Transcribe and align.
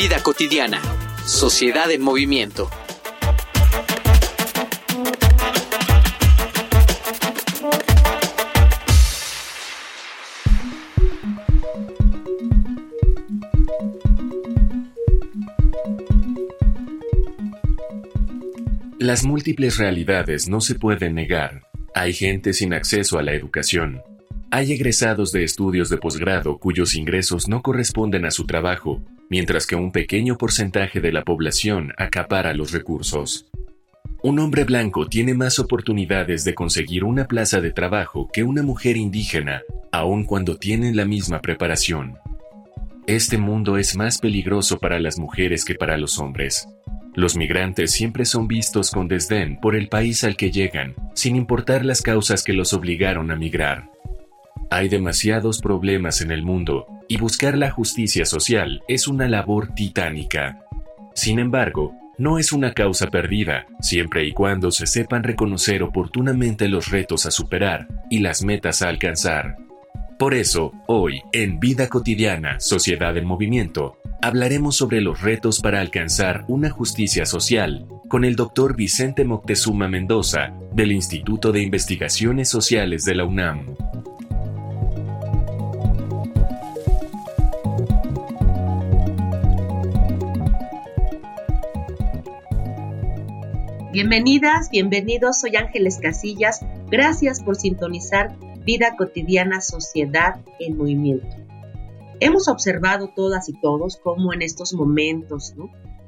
Vida 0.00 0.22
cotidiana. 0.22 0.80
Sociedad 1.26 1.90
en 1.90 2.02
movimiento. 2.02 2.70
Las 19.00 19.24
múltiples 19.24 19.78
realidades 19.78 20.48
no 20.48 20.60
se 20.60 20.76
pueden 20.76 21.16
negar. 21.16 21.62
Hay 21.96 22.12
gente 22.12 22.52
sin 22.52 22.72
acceso 22.72 23.18
a 23.18 23.24
la 23.24 23.32
educación. 23.32 24.00
Hay 24.52 24.70
egresados 24.70 25.32
de 25.32 25.42
estudios 25.42 25.88
de 25.88 25.96
posgrado 25.96 26.58
cuyos 26.60 26.94
ingresos 26.94 27.48
no 27.48 27.62
corresponden 27.62 28.26
a 28.26 28.30
su 28.30 28.46
trabajo 28.46 29.02
mientras 29.28 29.66
que 29.66 29.76
un 29.76 29.92
pequeño 29.92 30.36
porcentaje 30.36 31.00
de 31.00 31.12
la 31.12 31.24
población 31.24 31.92
acapara 31.96 32.54
los 32.54 32.72
recursos. 32.72 33.46
Un 34.22 34.40
hombre 34.40 34.64
blanco 34.64 35.06
tiene 35.06 35.34
más 35.34 35.58
oportunidades 35.58 36.44
de 36.44 36.54
conseguir 36.54 37.04
una 37.04 37.26
plaza 37.26 37.60
de 37.60 37.70
trabajo 37.70 38.28
que 38.32 38.42
una 38.42 38.62
mujer 38.62 38.96
indígena, 38.96 39.62
aun 39.92 40.24
cuando 40.24 40.56
tienen 40.56 40.96
la 40.96 41.04
misma 41.04 41.40
preparación. 41.40 42.18
Este 43.06 43.38
mundo 43.38 43.78
es 43.78 43.96
más 43.96 44.18
peligroso 44.18 44.78
para 44.78 44.98
las 44.98 45.18
mujeres 45.18 45.64
que 45.64 45.74
para 45.74 45.96
los 45.96 46.18
hombres. 46.18 46.68
Los 47.14 47.36
migrantes 47.36 47.92
siempre 47.92 48.24
son 48.24 48.48
vistos 48.48 48.90
con 48.90 49.08
desdén 49.08 49.58
por 49.60 49.76
el 49.76 49.88
país 49.88 50.24
al 50.24 50.36
que 50.36 50.50
llegan, 50.50 50.94
sin 51.14 51.36
importar 51.36 51.84
las 51.84 52.02
causas 52.02 52.42
que 52.44 52.52
los 52.52 52.72
obligaron 52.72 53.30
a 53.30 53.36
migrar. 53.36 53.88
Hay 54.70 54.90
demasiados 54.90 55.60
problemas 55.62 56.20
en 56.20 56.30
el 56.30 56.42
mundo 56.42 56.86
y 57.08 57.16
buscar 57.16 57.56
la 57.56 57.70
justicia 57.70 58.26
social 58.26 58.82
es 58.86 59.08
una 59.08 59.26
labor 59.26 59.74
titánica. 59.74 60.58
Sin 61.14 61.38
embargo, 61.38 61.94
no 62.18 62.38
es 62.38 62.52
una 62.52 62.74
causa 62.74 63.06
perdida, 63.06 63.66
siempre 63.80 64.26
y 64.26 64.32
cuando 64.32 64.70
se 64.70 64.86
sepan 64.86 65.22
reconocer 65.22 65.82
oportunamente 65.82 66.68
los 66.68 66.90
retos 66.90 67.24
a 67.24 67.30
superar 67.30 67.88
y 68.10 68.18
las 68.18 68.42
metas 68.42 68.82
a 68.82 68.88
alcanzar. 68.88 69.56
Por 70.18 70.34
eso, 70.34 70.72
hoy, 70.86 71.22
en 71.32 71.60
Vida 71.60 71.88
Cotidiana, 71.88 72.60
Sociedad 72.60 73.16
en 73.16 73.24
Movimiento, 73.24 73.96
hablaremos 74.20 74.76
sobre 74.76 75.00
los 75.00 75.22
retos 75.22 75.60
para 75.60 75.80
alcanzar 75.80 76.44
una 76.48 76.70
justicia 76.70 77.24
social 77.24 77.86
con 78.08 78.24
el 78.24 78.36
doctor 78.36 78.74
Vicente 78.74 79.24
Moctezuma 79.24 79.88
Mendoza, 79.88 80.52
del 80.72 80.92
Instituto 80.92 81.52
de 81.52 81.62
Investigaciones 81.62 82.48
Sociales 82.48 83.04
de 83.04 83.14
la 83.14 83.24
UNAM. 83.24 83.76
Bienvenidas, 94.00 94.70
bienvenidos, 94.70 95.40
soy 95.40 95.56
Ángeles 95.56 95.98
Casillas. 96.00 96.60
Gracias 96.88 97.42
por 97.42 97.56
sintonizar 97.56 98.36
Vida 98.64 98.94
Cotidiana 98.96 99.60
Sociedad 99.60 100.36
en 100.60 100.76
Movimiento. 100.76 101.26
Hemos 102.20 102.46
observado 102.46 103.08
todas 103.08 103.48
y 103.48 103.60
todos 103.60 103.96
cómo 103.96 104.32
en 104.32 104.42
estos 104.42 104.72
momentos 104.72 105.52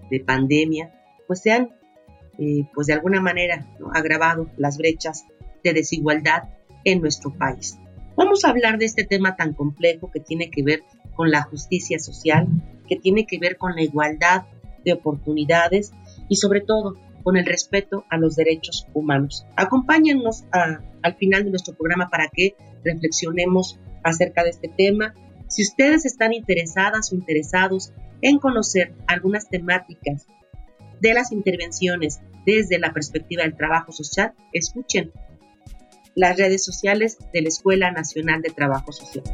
de 0.09 0.21
pandemia, 0.21 0.95
pues 1.27 1.41
se 1.41 1.51
han, 1.51 1.71
eh, 2.39 2.65
pues 2.73 2.87
de 2.87 2.93
alguna 2.93 3.21
manera, 3.21 3.67
agravado 3.93 4.49
las 4.57 4.79
brechas 4.79 5.27
de 5.65 5.73
desigualdad 5.73 6.45
en 6.85 7.01
nuestro 7.01 7.35
país. 7.37 7.77
Vamos 8.15 8.45
a 8.45 8.51
hablar 8.51 8.79
de 8.79 8.85
este 8.85 9.03
tema 9.03 9.35
tan 9.35 9.53
complejo 9.53 10.13
que 10.13 10.21
tiene 10.21 10.49
que 10.49 10.63
ver 10.63 10.85
con 11.17 11.33
la 11.33 11.43
justicia 11.43 11.99
social, 11.99 12.47
que 12.89 12.95
tiene 12.95 13.27
que 13.27 13.41
ver 13.41 13.57
con 13.57 13.75
la 13.75 13.83
igualdad 13.83 14.45
de 14.85 14.93
oportunidades 14.93 15.93
y 16.29 16.37
sobre 16.37 16.61
todo 16.61 16.97
con 17.23 17.37
el 17.37 17.47
respeto 17.47 18.05
a 18.11 18.17
los 18.17 18.37
derechos 18.37 18.87
humanos. 18.95 19.47
Acompáñennos 19.57 20.45
al 20.53 21.17
final 21.17 21.45
de 21.45 21.51
nuestro 21.51 21.75
programa 21.75 22.09
para 22.11 22.29
que 22.29 22.55
reflexionemos 22.85 23.79
acerca 24.03 24.43
de 24.43 24.51
este 24.51 24.69
tema. 24.69 25.15
Si 25.49 25.63
ustedes 25.63 26.07
están 26.07 26.33
interesadas 26.33 27.13
o 27.13 27.17
interesados 27.17 27.93
en 28.23 28.39
conocer 28.39 28.95
algunas 29.07 29.49
temáticas 29.49 30.27
de 31.01 31.15
las 31.15 31.33
intervenciones 31.33 32.21
desde 32.47 32.79
la 32.79 32.93
perspectiva 32.93 33.43
del 33.43 33.57
trabajo 33.57 33.93
social, 33.93 34.35
escuchen 34.53 35.13
las 36.15 36.37
redes 36.37 36.65
sociales 36.65 37.19
de 37.33 37.43
la 37.43 37.49
Escuela 37.49 37.91
Nacional 37.91 38.43
de 38.43 38.51
Trabajo 38.51 38.93
Social. 38.93 39.25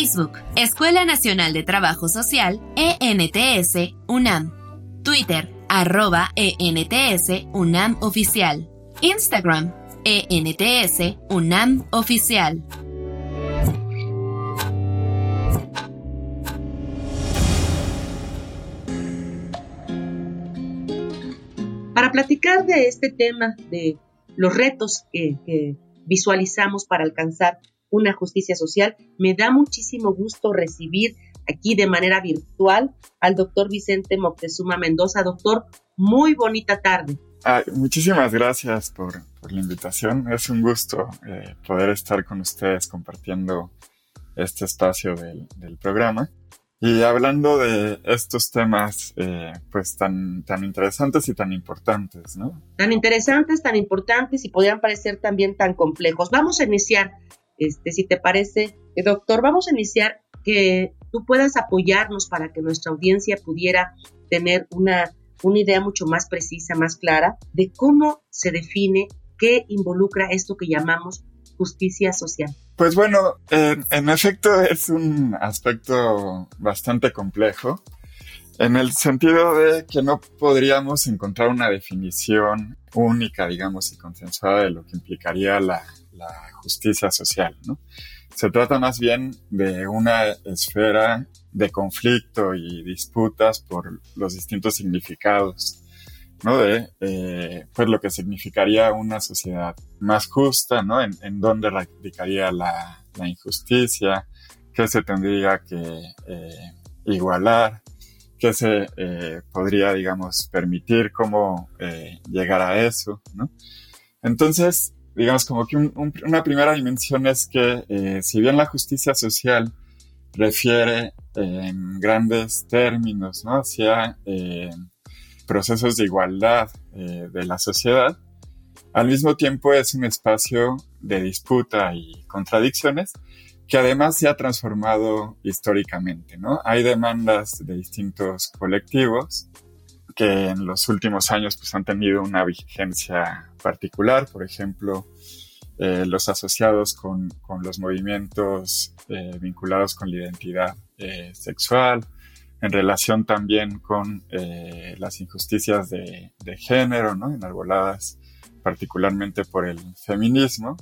Facebook, 0.00 0.32
Escuela 0.56 1.04
Nacional 1.04 1.52
de 1.52 1.62
Trabajo 1.62 2.08
Social, 2.08 2.58
ENTS, 2.74 3.92
UNAM. 4.08 4.50
Twitter, 5.02 5.52
arroba 5.68 6.30
ENTS, 6.36 7.44
UNAM 7.52 7.98
Oficial. 8.00 8.66
Instagram, 9.02 9.74
ENTS, 10.04 11.18
UNAM 11.28 11.84
Oficial. 11.90 12.62
Para 21.92 22.10
platicar 22.10 22.64
de 22.64 22.88
este 22.88 23.10
tema, 23.10 23.54
de 23.70 23.98
los 24.34 24.56
retos 24.56 25.04
que, 25.12 25.36
que 25.44 25.76
visualizamos 26.06 26.86
para 26.86 27.04
alcanzar 27.04 27.58
una 27.90 28.12
justicia 28.12 28.56
social. 28.56 28.96
Me 29.18 29.34
da 29.34 29.50
muchísimo 29.50 30.14
gusto 30.14 30.52
recibir 30.52 31.16
aquí 31.48 31.74
de 31.74 31.86
manera 31.86 32.20
virtual 32.20 32.94
al 33.20 33.34
doctor 33.34 33.68
Vicente 33.68 34.16
Moctezuma 34.16 34.76
Mendoza. 34.76 35.22
Doctor, 35.22 35.66
muy 35.96 36.34
bonita 36.34 36.80
tarde. 36.80 37.18
muchísimas 37.72 38.32
gracias 38.32 38.90
por, 38.90 39.22
la 39.50 39.60
invitación. 39.60 40.32
Es 40.32 40.48
un 40.50 40.62
gusto 40.62 41.08
eh, 41.26 41.56
poder 41.66 41.90
estar 41.90 42.24
con 42.24 42.40
ustedes 42.40 42.86
compartiendo 42.86 43.70
este 44.36 44.64
espacio 44.64 45.14
del, 45.14 45.48
programa. 45.80 46.30
Y 46.82 47.02
hablando 47.02 47.58
de 47.58 48.00
estos 48.04 48.50
temas, 48.50 49.12
eh, 49.16 49.52
pues 49.70 49.96
tan, 49.96 50.42
tan 50.44 50.64
interesantes 50.64 51.28
y 51.28 51.34
tan 51.34 51.52
importantes, 51.52 52.38
¿no? 52.38 52.58
Tan 52.76 52.92
interesantes, 52.92 53.62
tan 53.62 53.76
importantes 53.76 54.46
y 54.46 54.48
podrían 54.48 54.80
parecer 54.80 55.18
también 55.18 55.56
tan 55.56 55.74
complejos. 55.74 56.30
Vamos 56.30 56.58
a 56.60 56.64
iniciar 56.64 57.12
este, 57.60 57.92
si 57.92 58.04
te 58.04 58.16
parece, 58.16 58.76
eh, 58.96 59.02
doctor, 59.04 59.42
vamos 59.42 59.68
a 59.68 59.72
iniciar 59.72 60.22
que 60.42 60.94
tú 61.12 61.24
puedas 61.24 61.56
apoyarnos 61.56 62.26
para 62.28 62.52
que 62.52 62.62
nuestra 62.62 62.90
audiencia 62.90 63.36
pudiera 63.36 63.94
tener 64.30 64.66
una, 64.70 65.14
una 65.42 65.58
idea 65.58 65.80
mucho 65.80 66.06
más 66.06 66.26
precisa, 66.28 66.74
más 66.74 66.96
clara 66.96 67.36
de 67.52 67.70
cómo 67.76 68.22
se 68.30 68.50
define, 68.50 69.08
qué 69.38 69.64
involucra 69.68 70.28
esto 70.30 70.56
que 70.56 70.66
llamamos 70.66 71.22
justicia 71.58 72.14
social. 72.14 72.48
Pues 72.76 72.94
bueno, 72.94 73.34
en, 73.50 74.08
efecto 74.08 74.62
es 74.62 74.88
un 74.88 75.36
aspecto 75.38 76.48
bastante 76.58 77.12
complejo, 77.12 77.82
en 78.60 78.76
el 78.76 78.92
sentido 78.92 79.54
de 79.54 79.86
que 79.86 80.02
no 80.02 80.20
podríamos 80.38 81.06
encontrar 81.06 81.48
una 81.48 81.70
definición 81.70 82.76
única, 82.94 83.48
digamos, 83.48 83.90
y 83.90 83.96
consensuada 83.96 84.64
de 84.64 84.70
lo 84.70 84.84
que 84.84 84.98
implicaría 84.98 85.58
la, 85.60 85.82
justicia 86.62 87.10
social, 87.10 87.56
¿no? 87.66 87.78
Se 88.34 88.50
trata 88.50 88.78
más 88.78 88.98
bien 88.98 89.34
de 89.48 89.88
una 89.88 90.24
esfera 90.44 91.26
de 91.50 91.70
conflicto 91.70 92.54
y 92.54 92.82
disputas 92.82 93.60
por 93.60 94.02
los 94.14 94.34
distintos 94.34 94.74
significados, 94.74 95.82
¿no? 96.44 96.58
De, 96.58 96.90
eh, 97.00 97.64
pues 97.72 97.88
lo 97.88 97.98
que 97.98 98.10
significaría 98.10 98.92
una 98.92 99.20
sociedad 99.20 99.74
más 100.00 100.26
justa, 100.26 100.82
¿no? 100.82 101.00
En, 101.00 101.12
en 101.22 101.40
dónde 101.40 101.70
radicaría 101.70 102.52
la, 102.52 103.06
la, 103.18 103.26
injusticia, 103.26 104.28
qué 104.74 104.86
se 104.86 105.02
tendría 105.02 105.62
que 105.66 106.02
eh, 106.26 106.72
igualar, 107.06 107.80
qué 108.40 108.52
se 108.52 108.86
eh, 108.96 109.42
podría, 109.52 109.92
digamos, 109.92 110.48
permitir, 110.50 111.12
cómo 111.12 111.68
llegar 112.28 112.62
a 112.62 112.84
eso, 112.84 113.22
¿no? 113.34 113.50
Entonces, 114.22 114.94
digamos 115.14 115.44
como 115.44 115.66
que 115.66 115.76
una 115.76 116.42
primera 116.42 116.72
dimensión 116.74 117.26
es 117.26 117.46
que 117.46 117.84
eh, 117.88 118.22
si 118.22 118.40
bien 118.40 118.56
la 118.56 118.66
justicia 118.66 119.14
social 119.14 119.72
refiere 120.32 121.12
en 121.34 122.00
grandes 122.00 122.66
términos 122.68 123.44
¿no? 123.44 123.58
hacia 123.60 124.18
eh, 124.24 124.70
procesos 125.46 125.96
de 125.96 126.04
igualdad 126.04 126.70
eh, 126.94 127.28
de 127.32 127.44
la 127.44 127.58
sociedad, 127.58 128.16
al 128.92 129.08
mismo 129.08 129.36
tiempo 129.36 129.72
es 129.72 129.94
un 129.94 130.04
espacio 130.04 130.76
de 131.00 131.20
disputa 131.22 131.94
y 131.94 132.24
contradicciones 132.26 133.12
que 133.70 133.78
además 133.78 134.18
se 134.18 134.26
ha 134.26 134.36
transformado 134.36 135.36
históricamente, 135.44 136.36
¿no? 136.36 136.60
Hay 136.64 136.82
demandas 136.82 137.64
de 137.64 137.76
distintos 137.76 138.48
colectivos 138.58 139.48
que 140.16 140.48
en 140.48 140.66
los 140.66 140.88
últimos 140.88 141.30
años 141.30 141.56
pues, 141.56 141.72
han 141.76 141.84
tenido 141.84 142.20
una 142.20 142.44
vigencia 142.44 143.48
particular, 143.62 144.26
por 144.26 144.42
ejemplo, 144.42 145.06
eh, 145.78 146.04
los 146.04 146.28
asociados 146.28 146.94
con, 146.94 147.30
con 147.42 147.62
los 147.62 147.78
movimientos 147.78 148.92
eh, 149.08 149.38
vinculados 149.40 149.94
con 149.94 150.10
la 150.10 150.16
identidad 150.16 150.76
eh, 150.98 151.30
sexual, 151.32 152.04
en 152.60 152.72
relación 152.72 153.24
también 153.24 153.78
con 153.78 154.22
las 154.98 155.18
injusticias 155.20 155.88
de, 155.88 156.32
de, 156.44 156.56
género, 156.58 157.14
¿no? 157.14 157.32
enarboladas 157.32 158.18
particularmente 158.62 159.46
por 159.46 159.66
el 159.66 159.78
feminismo, 159.96 160.76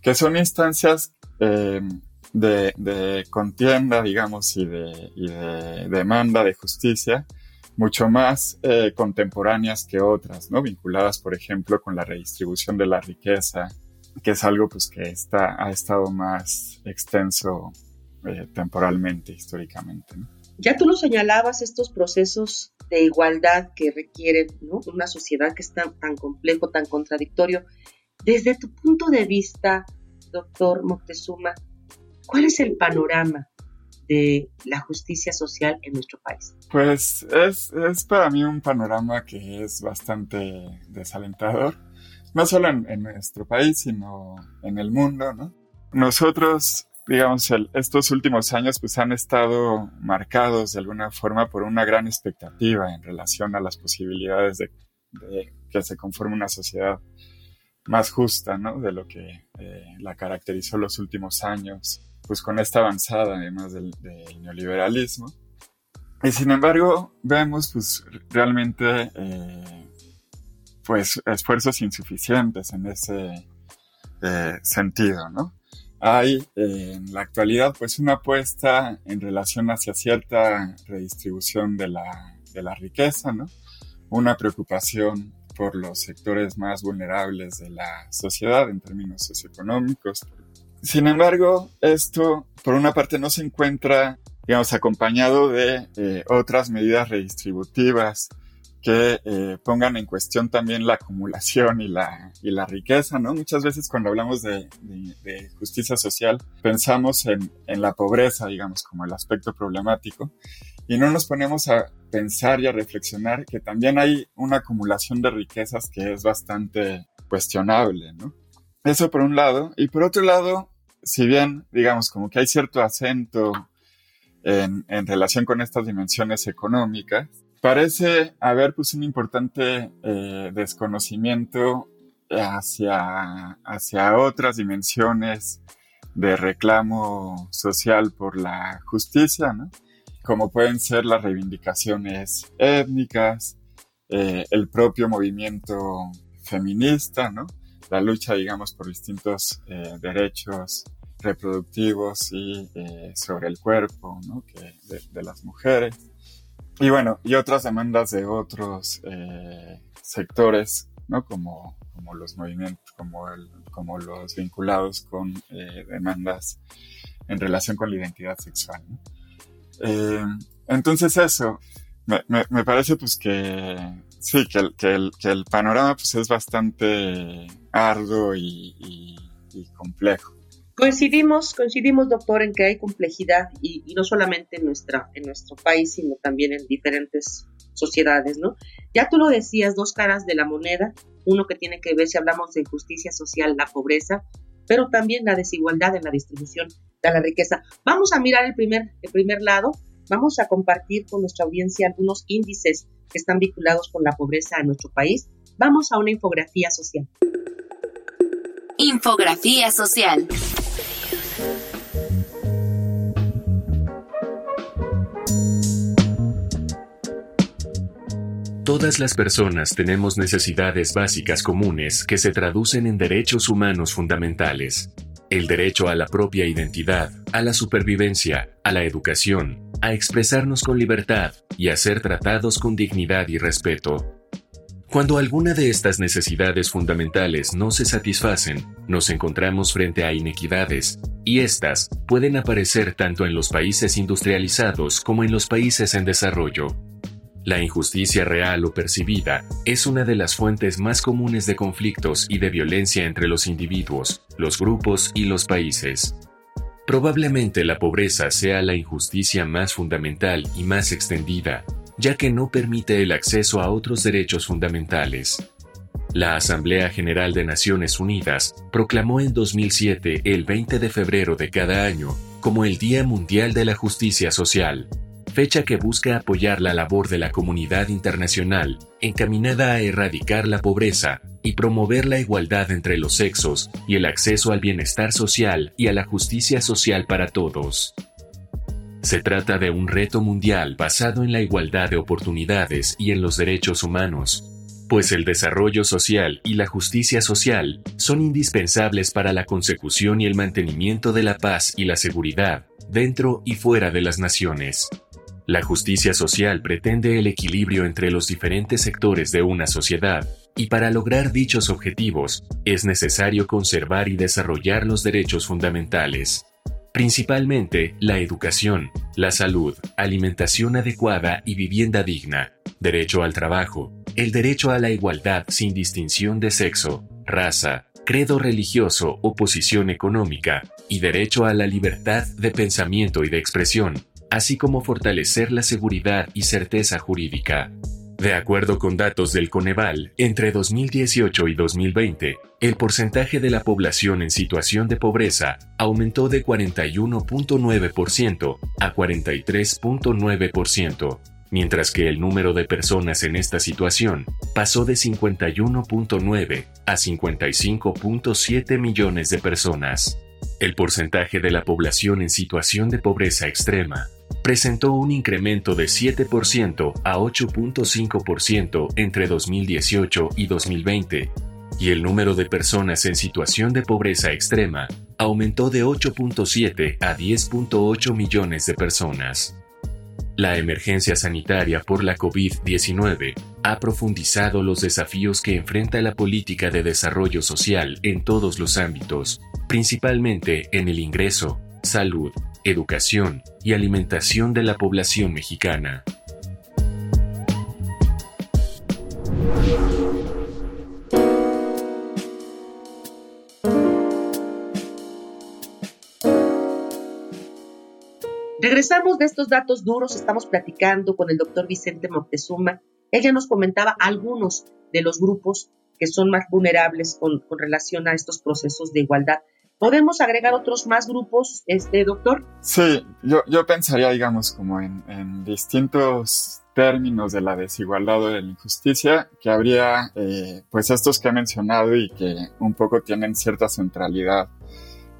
que 0.00 0.14
son 0.14 0.36
instancias 0.36 1.12
de, 2.32 2.72
de, 2.76 3.24
contienda, 3.30 4.02
digamos, 4.02 4.56
y 4.56 4.66
de, 4.66 5.10
y 5.16 5.28
de 5.28 5.88
demanda 5.88 6.44
de 6.44 6.54
justicia, 6.54 7.26
mucho 7.76 8.08
más 8.08 8.58
eh, 8.62 8.92
contemporáneas 8.94 9.86
que 9.86 10.00
otras, 10.00 10.50
¿no? 10.50 10.62
Vinculadas, 10.62 11.18
por 11.18 11.34
ejemplo, 11.34 11.80
con 11.80 11.96
la 11.96 12.04
redistribución 12.04 12.76
de 12.76 12.86
la 12.86 13.00
riqueza, 13.00 13.68
que 14.22 14.32
es 14.32 14.44
algo 14.44 14.68
pues 14.68 14.88
que 14.88 15.02
está, 15.02 15.56
ha 15.58 15.70
estado 15.70 16.10
más 16.10 16.80
extenso 16.84 17.72
eh, 18.26 18.46
temporalmente, 18.54 19.32
históricamente. 19.32 20.14
Ya 20.58 20.76
tú 20.76 20.86
lo 20.86 20.94
señalabas, 20.94 21.62
estos 21.62 21.90
procesos 21.90 22.74
de 22.90 23.04
igualdad 23.04 23.70
que 23.74 23.90
requieren 23.90 24.48
¿no? 24.60 24.80
una 24.86 25.06
sociedad 25.06 25.54
que 25.54 25.62
es 25.62 25.72
tan, 25.72 25.98
tan 25.98 26.14
complejo, 26.14 26.70
tan 26.70 26.86
contradictorio. 26.86 27.64
Desde 28.24 28.56
tu 28.56 28.72
punto 28.74 29.06
de 29.06 29.24
vista, 29.24 29.86
doctor 30.32 30.82
Moctezuma, 30.84 31.54
¿cuál 32.26 32.46
es 32.46 32.58
el 32.60 32.76
panorama 32.76 33.48
de 34.08 34.50
la 34.64 34.80
justicia 34.80 35.32
social 35.32 35.78
en 35.82 35.92
nuestro 35.92 36.20
país? 36.20 36.56
Pues 36.70 37.22
es, 37.24 37.72
es 37.72 38.04
para 38.04 38.30
mí 38.30 38.42
un 38.42 38.60
panorama 38.60 39.24
que 39.24 39.62
es 39.62 39.80
bastante 39.80 40.80
desalentador, 40.88 41.76
no 42.34 42.46
solo 42.46 42.68
en, 42.68 43.02
nuestro 43.02 43.46
país, 43.46 43.80
sino 43.80 44.36
en 44.62 44.78
el 44.78 44.90
mundo, 44.90 45.32
¿no? 45.34 45.54
Nosotros, 45.92 46.88
digamos, 47.06 47.52
estos 47.74 48.10
últimos 48.10 48.52
años 48.54 48.80
pues 48.80 48.96
han 48.96 49.12
estado 49.12 49.90
marcados 50.00 50.72
de 50.72 50.80
alguna 50.80 51.10
forma 51.10 51.50
por 51.50 51.62
una 51.62 51.84
gran 51.84 52.06
expectativa 52.06 52.94
en 52.94 53.02
relación 53.02 53.54
a 53.54 53.60
las 53.60 53.76
posibilidades 53.76 54.58
de, 54.58 54.70
que 55.70 55.82
se 55.82 55.96
conforme 55.96 56.34
una 56.34 56.48
sociedad 56.48 56.98
más 57.86 58.10
justa, 58.10 58.58
¿no? 58.58 58.80
De 58.80 58.92
lo 58.92 59.06
que 59.06 59.48
eh, 59.58 59.84
la 59.98 60.14
caracterizó 60.14 60.78
los 60.78 60.98
últimos 60.98 61.42
años 61.44 62.08
pues 62.26 62.40
con 62.40 62.58
esta 62.58 62.80
avanzada 62.80 63.36
además 63.36 63.72
del, 63.72 63.92
neoliberalismo. 64.40 65.32
Y 66.22 66.30
sin 66.30 66.52
embargo, 66.52 67.14
vemos 67.22 67.72
pues 67.72 68.04
realmente 68.30 69.10
eh, 69.14 69.88
pues 70.84 71.20
esfuerzos 71.26 71.80
insuficientes 71.82 72.72
en 72.72 72.86
ese 72.86 73.48
eh, 74.22 74.58
sentido, 74.62 75.28
¿no? 75.30 75.52
Hay 76.00 76.44
en 76.56 77.12
la 77.12 77.22
actualidad 77.22 77.74
pues 77.78 77.98
una 77.98 78.14
apuesta 78.14 79.00
en 79.04 79.20
relación 79.20 79.68
hacia 79.70 79.94
cierta 79.94 80.74
redistribución 80.86 81.76
de 81.76 81.88
la, 81.88 82.38
de 82.52 82.62
la 82.62 82.74
riqueza, 82.74 83.32
¿no? 83.32 83.46
Una 84.08 84.36
preocupación 84.36 85.32
por 85.56 85.74
los 85.74 86.00
sectores 86.00 86.58
más 86.58 86.82
vulnerables 86.82 87.58
de 87.58 87.70
la 87.70 88.06
sociedad 88.10 88.68
en 88.68 88.80
términos 88.80 89.22
socioeconómicos, 89.26 90.26
sin 90.82 91.06
embargo, 91.06 91.70
esto, 91.80 92.46
por 92.64 92.74
una 92.74 92.92
parte, 92.92 93.16
no 93.16 93.30
se 93.30 93.42
encuentra, 93.42 94.18
digamos, 94.48 94.72
acompañado 94.72 95.48
de 95.48 95.86
eh, 95.96 96.24
otras 96.28 96.70
medidas 96.70 97.08
redistributivas 97.08 98.28
que 98.82 99.20
eh, 99.24 99.58
pongan 99.64 99.96
en 99.96 100.06
cuestión 100.06 100.48
también 100.48 100.84
la 100.84 100.94
acumulación 100.94 101.80
y 101.80 101.86
la, 101.86 102.32
y 102.42 102.50
la 102.50 102.66
riqueza, 102.66 103.20
¿no? 103.20 103.32
Muchas 103.32 103.62
veces 103.62 103.88
cuando 103.88 104.08
hablamos 104.08 104.42
de, 104.42 104.68
de, 105.22 105.50
justicia 105.60 105.96
social 105.96 106.38
pensamos 106.62 107.26
en, 107.26 107.52
en, 107.68 107.80
la 107.80 107.92
pobreza, 107.92 108.48
digamos, 108.48 108.82
como 108.82 109.04
el 109.04 109.12
aspecto 109.12 109.52
problemático, 109.54 110.32
y 110.88 110.98
no 110.98 111.10
nos 111.10 111.26
ponemos 111.26 111.68
a 111.68 111.86
pensar 112.10 112.60
y 112.60 112.66
a 112.66 112.72
reflexionar 112.72 113.44
que 113.44 113.60
también 113.60 113.98
hay 113.98 114.26
una 114.34 114.58
acumulación 114.58 115.22
de 115.22 115.30
riquezas 115.30 115.88
que 115.90 116.12
es 116.12 116.22
bastante 116.22 117.06
cuestionable, 117.28 118.12
¿no? 118.14 118.34
Eso 118.84 119.10
por 119.10 119.20
un 119.20 119.36
lado. 119.36 119.72
Y 119.76 119.88
por 119.88 120.02
otro 120.02 120.22
lado, 120.22 120.68
si 121.02 121.26
bien, 121.26 121.66
digamos, 121.72 122.10
como 122.10 122.28
que 122.28 122.40
hay 122.40 122.46
cierto 122.46 122.82
acento 122.82 123.52
en, 124.42 124.84
en 124.88 125.06
relación 125.06 125.44
con 125.44 125.60
estas 125.60 125.86
dimensiones 125.86 126.46
económicas, 126.46 127.28
parece 127.62 128.34
haber 128.40 128.74
pues 128.74 128.92
un 128.92 129.04
importante 129.04 129.92
eh, 130.02 130.50
desconocimiento 130.52 131.88
hacia, 132.28 133.58
hacia 133.64 134.18
otras 134.18 134.56
dimensiones 134.56 135.60
de 136.14 136.36
reclamo 136.36 137.48
social 137.50 138.12
por 138.12 138.36
la 138.36 138.80
justicia, 138.84 139.52
¿no? 139.52 139.70
Como 140.22 140.50
pueden 140.50 140.78
ser 140.78 141.04
las 141.04 141.22
reivindicaciones 141.22 142.52
étnicas, 142.58 143.58
eh, 144.08 144.44
el 144.50 144.68
propio 144.68 145.08
movimiento 145.08 146.10
feminista, 146.42 147.30
¿no? 147.30 147.46
la 147.92 148.00
lucha, 148.00 148.34
digamos, 148.34 148.72
por 148.72 148.86
distintos 148.86 149.60
eh, 149.66 149.98
derechos 150.00 150.84
reproductivos 151.18 152.32
y 152.32 152.70
eh, 152.74 153.12
sobre 153.14 153.48
el 153.48 153.58
cuerpo 153.58 154.18
¿no? 154.26 154.42
que 154.46 154.78
de, 154.88 155.22
las 155.22 155.44
mujeres. 155.44 155.94
Y 156.80 156.88
bueno, 156.88 157.20
y 157.22 157.34
otras 157.34 157.64
demandas 157.64 158.10
de 158.12 158.24
otros 158.24 159.02
eh, 159.04 159.82
sectores, 160.00 160.88
¿no? 161.06 161.22
Como, 161.26 161.76
como 161.94 162.14
los 162.14 162.38
movimientos, 162.38 162.90
como, 162.96 163.28
el, 163.28 163.50
como 163.70 163.98
los 163.98 164.34
vinculados 164.36 165.02
con 165.02 165.34
demandas 165.50 166.58
en 167.28 167.38
relación 167.38 167.76
con 167.76 167.90
la 167.90 167.96
identidad 167.96 168.38
sexual. 168.38 168.82
Entonces 170.68 171.16
eso, 171.16 171.58
me, 172.06 172.22
me, 172.28 172.64
parece 172.64 172.96
pues 172.96 173.16
que 173.16 173.76
sí, 174.18 174.46
que 174.46 174.58
el, 174.58 174.74
que 174.76 174.94
el, 174.94 175.10
que 175.20 175.28
el 175.28 175.44
panorama 175.44 175.94
pues 175.96 176.14
es 176.14 176.28
bastante 176.28 177.46
arduo 177.72 178.34
y, 178.34 179.16
complejo. 179.76 180.34
Coincidimos, 180.74 181.52
coincidimos, 181.52 182.08
doctor, 182.08 182.42
en 182.42 182.52
que 182.54 182.64
hay 182.64 182.78
complejidad 182.78 183.48
y, 183.60 183.92
no 183.94 184.04
solamente 184.04 184.56
en, 184.56 184.64
nuestra, 184.64 185.10
en 185.14 185.24
nuestro 185.24 185.56
país, 185.56 185.94
sino 185.94 186.16
también 186.22 186.54
en 186.54 186.66
diferentes 186.66 187.46
sociedades, 187.74 188.38
¿no? 188.38 188.56
Ya 188.94 189.08
tú 189.10 189.18
lo 189.18 189.28
decías, 189.28 189.76
dos 189.76 189.92
caras 189.92 190.24
de 190.24 190.34
la 190.34 190.46
moneda, 190.46 190.94
uno 191.26 191.46
que 191.46 191.54
tiene 191.54 191.80
que 191.80 191.94
ver, 191.94 192.08
si 192.08 192.16
hablamos 192.16 192.54
de 192.54 192.64
justicia 192.64 193.12
social, 193.12 193.54
la 193.56 193.66
pobreza, 193.66 194.24
pero 194.72 194.88
también 194.88 195.26
la 195.26 195.34
desigualdad 195.34 195.94
en 195.96 196.02
la 196.02 196.10
distribución 196.10 196.66
de 197.02 197.10
la 197.10 197.20
riqueza. 197.20 197.62
Vamos 197.84 198.14
a 198.14 198.20
mirar 198.20 198.46
el 198.46 198.54
primer, 198.54 198.94
el 199.02 199.12
primer 199.12 199.42
lado, 199.42 199.72
vamos 200.08 200.38
a 200.38 200.48
compartir 200.48 201.04
con 201.04 201.20
nuestra 201.20 201.44
audiencia 201.44 201.88
algunos 201.88 202.24
índices 202.26 202.88
que 203.10 203.18
están 203.18 203.38
vinculados 203.38 203.90
con 203.92 204.02
la 204.02 204.12
pobreza 204.12 204.56
en 204.60 204.68
nuestro 204.68 204.90
país. 204.90 205.28
Vamos 205.58 205.92
a 205.92 205.98
una 205.98 206.10
infografía 206.10 206.70
social. 206.70 207.06
Infografía 208.78 209.70
social. 209.70 210.26
Todas 218.72 218.98
las 218.98 219.12
personas 219.12 219.74
tenemos 219.74 220.16
necesidades 220.16 220.94
básicas 220.94 221.42
comunes 221.42 222.04
que 222.04 222.16
se 222.16 222.30
traducen 222.30 222.86
en 222.86 222.96
derechos 222.96 223.50
humanos 223.50 223.92
fundamentales. 223.92 224.88
El 225.28 225.46
derecho 225.46 225.88
a 225.88 225.94
la 225.94 226.06
propia 226.06 226.46
identidad, 226.46 227.10
a 227.34 227.42
la 227.42 227.52
supervivencia, 227.52 228.48
a 228.64 228.72
la 228.72 228.84
educación, 228.84 229.70
a 229.82 229.92
expresarnos 229.92 230.62
con 230.62 230.78
libertad 230.78 231.34
y 231.58 231.68
a 231.68 231.76
ser 231.76 232.00
tratados 232.00 232.58
con 232.58 232.74
dignidad 232.74 233.28
y 233.28 233.36
respeto. 233.36 234.14
Cuando 234.90 235.18
alguna 235.18 235.52
de 235.52 235.68
estas 235.68 235.98
necesidades 235.98 236.70
fundamentales 236.70 237.54
no 237.54 237.72
se 237.72 237.84
satisfacen, 237.84 238.64
nos 238.88 239.10
encontramos 239.10 239.74
frente 239.74 240.02
a 240.02 240.14
inequidades, 240.14 240.98
y 241.26 241.40
estas 241.40 241.90
pueden 242.08 242.38
aparecer 242.38 242.94
tanto 242.94 243.26
en 243.26 243.34
los 243.34 243.50
países 243.50 243.98
industrializados 243.98 245.02
como 245.02 245.24
en 245.24 245.30
los 245.30 245.46
países 245.46 245.92
en 245.92 246.06
desarrollo. 246.06 246.68
La 247.44 247.60
injusticia 247.60 248.24
real 248.24 248.64
o 248.64 248.72
percibida 248.72 249.44
es 249.64 249.86
una 249.86 250.04
de 250.04 250.14
las 250.14 250.36
fuentes 250.36 250.78
más 250.78 251.02
comunes 251.02 251.44
de 251.44 251.56
conflictos 251.56 252.26
y 252.28 252.38
de 252.38 252.50
violencia 252.50 253.04
entre 253.04 253.26
los 253.26 253.48
individuos, 253.48 254.22
los 254.38 254.58
grupos 254.58 255.10
y 255.14 255.24
los 255.24 255.46
países. 255.46 256.14
Probablemente 256.86 257.64
la 257.64 257.80
pobreza 257.80 258.30
sea 258.30 258.62
la 258.62 258.76
injusticia 258.76 259.44
más 259.44 259.72
fundamental 259.74 260.44
y 260.56 260.62
más 260.62 260.92
extendida, 260.92 261.64
ya 261.98 262.14
que 262.16 262.30
no 262.30 262.48
permite 262.48 263.02
el 263.02 263.10
acceso 263.10 263.60
a 263.60 263.70
otros 263.70 264.04
derechos 264.04 264.46
fundamentales. 264.46 265.48
La 266.14 266.36
Asamblea 266.36 266.90
General 266.90 267.32
de 267.32 267.44
Naciones 267.44 267.98
Unidas 267.98 268.54
proclamó 268.70 269.18
en 269.18 269.32
2007 269.32 270.20
el 270.24 270.44
20 270.44 270.78
de 270.78 270.88
febrero 270.90 271.34
de 271.34 271.50
cada 271.50 271.86
año 271.86 272.14
como 272.40 272.64
el 272.64 272.78
Día 272.78 273.02
Mundial 273.04 273.52
de 273.52 273.64
la 273.64 273.74
Justicia 273.74 274.30
Social, 274.30 274.88
fecha 275.32 275.64
que 275.64 275.76
busca 275.76 276.16
apoyar 276.16 276.60
la 276.60 276.74
labor 276.74 277.08
de 277.08 277.18
la 277.18 277.30
comunidad 277.30 277.88
internacional 277.88 278.78
encaminada 279.00 279.72
a 279.72 279.80
erradicar 279.80 280.46
la 280.46 280.58
pobreza 280.58 281.22
y 281.42 281.54
promover 281.54 282.06
la 282.06 282.20
igualdad 282.20 282.70
entre 282.70 282.98
los 282.98 283.16
sexos 283.16 283.70
y 283.88 283.96
el 283.96 284.04
acceso 284.04 284.52
al 284.52 284.60
bienestar 284.60 285.12
social 285.12 285.72
y 285.76 285.88
a 285.88 285.92
la 285.92 286.04
justicia 286.04 286.60
social 286.60 287.06
para 287.08 287.26
todos. 287.26 287.94
Se 289.02 289.20
trata 289.20 289.58
de 289.58 289.70
un 289.70 289.88
reto 289.88 290.20
mundial 290.20 290.76
basado 290.76 291.24
en 291.24 291.32
la 291.32 291.40
igualdad 291.40 291.90
de 291.90 291.96
oportunidades 291.96 292.94
y 292.98 293.10
en 293.10 293.20
los 293.20 293.36
derechos 293.36 293.82
humanos, 293.82 294.48
pues 294.88 295.10
el 295.10 295.24
desarrollo 295.24 295.82
social 295.82 296.40
y 296.44 296.54
la 296.54 296.66
justicia 296.66 297.20
social 297.20 297.82
son 297.96 298.20
indispensables 298.20 299.10
para 299.10 299.32
la 299.32 299.46
consecución 299.46 300.20
y 300.20 300.26
el 300.26 300.36
mantenimiento 300.36 301.12
de 301.12 301.24
la 301.24 301.38
paz 301.38 301.72
y 301.76 301.86
la 301.86 301.96
seguridad 301.96 302.66
dentro 302.88 303.42
y 303.44 303.54
fuera 303.54 303.90
de 303.90 304.02
las 304.02 304.18
naciones. 304.18 304.88
La 305.46 305.62
justicia 305.62 306.14
social 306.14 306.62
pretende 306.62 307.18
el 307.18 307.26
equilibrio 307.26 307.84
entre 307.84 308.10
los 308.10 308.28
diferentes 308.28 308.80
sectores 308.80 309.32
de 309.32 309.42
una 309.42 309.66
sociedad, 309.66 310.28
y 310.56 310.66
para 310.66 310.90
lograr 310.90 311.32
dichos 311.32 311.68
objetivos 311.68 312.44
es 312.64 312.84
necesario 312.84 313.46
conservar 313.46 314.08
y 314.08 314.16
desarrollar 314.16 314.86
los 314.86 315.02
derechos 315.02 315.46
fundamentales, 315.46 316.46
principalmente 316.92 317.96
la 318.00 318.18
educación, 318.18 318.90
la 319.16 319.30
salud, 319.30 319.76
alimentación 319.96 320.76
adecuada 320.76 321.42
y 321.44 321.54
vivienda 321.54 322.02
digna, 322.02 322.52
derecho 322.80 323.22
al 323.22 323.32
trabajo, 323.32 323.92
el 324.14 324.30
derecho 324.30 324.70
a 324.70 324.78
la 324.78 324.90
igualdad 324.90 325.44
sin 325.48 325.74
distinción 325.74 326.38
de 326.38 326.50
sexo, 326.50 327.08
raza, 327.24 327.86
credo 328.04 328.38
religioso 328.38 329.18
o 329.22 329.34
posición 329.34 329.90
económica, 329.90 330.62
y 330.88 331.00
derecho 331.00 331.46
a 331.46 331.54
la 331.54 331.66
libertad 331.66 332.26
de 332.36 332.50
pensamiento 332.50 333.24
y 333.24 333.30
de 333.30 333.38
expresión, 333.38 333.94
así 334.32 334.56
como 334.56 334.80
fortalecer 334.80 335.52
la 335.52 335.62
seguridad 335.62 336.26
y 336.32 336.44
certeza 336.44 336.98
jurídica. 336.98 337.70
De 338.16 338.32
acuerdo 338.32 338.78
con 338.78 338.96
datos 338.96 339.34
del 339.34 339.50
Coneval, 339.50 340.14
entre 340.16 340.52
2018 340.52 341.48
y 341.48 341.54
2020, 341.54 342.38
el 342.60 342.76
porcentaje 342.76 343.40
de 343.40 343.50
la 343.50 343.60
población 343.60 344.22
en 344.22 344.30
situación 344.30 344.88
de 344.88 344.96
pobreza 344.96 345.58
aumentó 345.76 346.30
de 346.30 346.46
41.9% 346.46 348.58
a 348.80 348.94
43.9%, 348.94 351.20
mientras 351.50 351.90
que 351.90 352.08
el 352.08 352.18
número 352.18 352.54
de 352.54 352.64
personas 352.64 353.24
en 353.24 353.36
esta 353.36 353.60
situación 353.60 354.24
pasó 354.54 354.86
de 354.86 354.94
51.9 354.94 356.64
a 356.86 356.94
55.7 356.94 358.78
millones 358.78 359.28
de 359.28 359.38
personas. 359.38 360.16
El 360.58 360.74
porcentaje 360.74 361.40
de 361.40 361.50
la 361.50 361.64
población 361.64 362.22
en 362.22 362.30
situación 362.30 362.88
de 362.88 362.98
pobreza 362.98 363.46
extrema 363.46 364.06
presentó 364.42 364.92
un 364.92 365.10
incremento 365.10 365.74
de 365.74 365.84
7% 365.84 367.00
a 367.04 367.16
8.5% 367.16 368.88
entre 368.96 369.26
2018 369.26 370.28
y 370.36 370.46
2020, 370.46 371.30
y 371.78 371.90
el 371.90 372.02
número 372.02 372.34
de 372.34 372.46
personas 372.46 373.04
en 373.06 373.16
situación 373.16 373.72
de 373.72 373.82
pobreza 373.82 374.32
extrema 374.32 374.88
aumentó 375.18 375.70
de 375.70 375.84
8.7 375.84 376.96
a 377.00 377.16
10.8 377.16 378.14
millones 378.14 378.66
de 378.66 378.74
personas. 378.74 379.56
La 380.36 380.56
emergencia 380.56 381.14
sanitaria 381.14 381.80
por 381.80 382.02
la 382.02 382.16
COVID-19 382.16 383.34
ha 383.62 383.78
profundizado 383.78 384.62
los 384.62 384.80
desafíos 384.80 385.42
que 385.42 385.56
enfrenta 385.56 386.00
la 386.00 386.14
política 386.14 386.70
de 386.70 386.82
desarrollo 386.82 387.42
social 387.42 387.98
en 388.02 388.24
todos 388.24 388.58
los 388.58 388.78
ámbitos, 388.78 389.40
principalmente 389.68 390.68
en 390.72 390.88
el 390.88 390.98
ingreso, 390.98 391.60
salud, 391.82 392.32
educación 392.64 393.42
y 393.62 393.72
alimentación 393.72 394.54
de 394.54 394.62
la 394.62 394.76
población 394.76 395.32
mexicana. 395.32 396.04
Regresamos 408.60 409.18
de 409.18 409.24
estos 409.24 409.48
datos 409.48 409.84
duros, 409.84 410.14
estamos 410.14 410.46
platicando 410.46 411.16
con 411.16 411.30
el 411.30 411.36
doctor 411.36 411.66
Vicente 411.66 412.08
Moctezuma. 412.08 412.80
Ella 413.10 413.32
nos 413.32 413.48
comentaba 413.48 413.96
algunos 413.98 414.66
de 414.92 415.02
los 415.02 415.20
grupos 415.20 415.68
que 415.98 416.06
son 416.06 416.30
más 416.30 416.44
vulnerables 416.50 417.16
con, 417.18 417.42
relación 417.58 418.06
a 418.08 418.12
estos 418.12 418.40
procesos 418.40 418.92
de 418.92 419.00
igualdad. 419.00 419.38
¿Podemos 419.82 420.20
agregar 420.20 420.54
otros 420.54 420.86
más 420.86 421.08
grupos, 421.08 421.64
este 421.66 422.04
doctor? 422.04 422.44
Sí, 422.60 423.04
yo, 423.20 423.42
yo 423.48 423.66
pensaría, 423.66 424.10
digamos, 424.10 424.52
como 424.52 424.80
en, 424.80 425.44
distintos 425.44 426.62
términos 426.72 427.32
de 427.32 427.40
la 427.40 427.56
desigualdad 427.56 428.22
o 428.22 428.28
de 428.28 428.42
la 428.42 428.48
injusticia, 428.48 429.28
que 429.40 429.50
habría 429.50 430.12
eh, 430.14 430.62
pues 430.70 430.88
estos 430.90 431.18
que 431.18 431.30
he 431.30 431.32
mencionado 431.32 431.96
y 431.96 432.10
que 432.10 432.32
un 432.60 432.74
poco 432.74 433.00
tienen 433.00 433.34
cierta 433.34 433.68
centralidad 433.68 434.48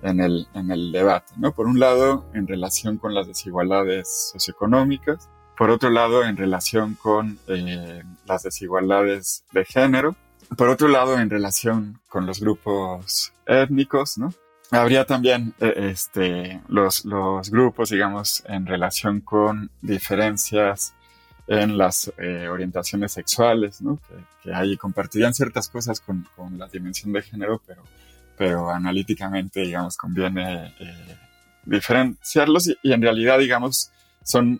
en 0.00 0.20
el, 0.20 0.46
en 0.54 0.70
el 0.70 0.92
debate, 0.92 1.32
¿no? 1.38 1.52
Por 1.52 1.66
un 1.66 1.80
lado, 1.80 2.26
en 2.32 2.46
relación 2.46 2.98
con 2.98 3.16
las 3.16 3.26
desigualdades 3.26 4.30
socioeconómicas, 4.30 5.28
por 5.58 5.70
otro 5.70 5.90
lado, 5.90 6.22
en 6.22 6.36
relación 6.36 6.94
con 6.94 7.36
eh, 7.48 8.04
las 8.26 8.44
desigualdades 8.44 9.44
de 9.50 9.64
género, 9.64 10.14
por 10.56 10.68
otro 10.68 10.86
lado, 10.86 11.18
en 11.18 11.30
relación 11.30 12.00
con 12.08 12.26
los 12.26 12.38
grupos 12.38 13.32
étnicos, 13.44 14.18
¿no? 14.18 14.32
Habría 14.72 15.04
también 15.04 15.54
eh, 15.60 15.90
este, 15.90 16.62
los, 16.68 17.04
los 17.04 17.50
grupos, 17.50 17.90
digamos, 17.90 18.42
en 18.46 18.64
relación 18.64 19.20
con 19.20 19.70
diferencias 19.82 20.94
en 21.46 21.76
las 21.76 22.10
eh, 22.16 22.48
orientaciones 22.48 23.12
sexuales, 23.12 23.82
¿no? 23.82 23.98
Que, 24.08 24.14
que, 24.42 24.54
ahí 24.54 24.78
compartirían 24.78 25.34
ciertas 25.34 25.68
cosas 25.68 26.00
con, 26.00 26.26
con 26.34 26.58
la 26.58 26.68
dimensión 26.68 27.12
de 27.12 27.20
género, 27.20 27.60
pero 27.66 27.82
pero 28.38 28.70
analíticamente, 28.70 29.60
digamos, 29.60 29.96
conviene 29.96 30.74
eh, 30.80 31.18
diferenciarlos 31.66 32.68
y, 32.82 32.92
en 32.92 33.02
realidad, 33.02 33.38
digamos, 33.38 33.92
son, 34.24 34.58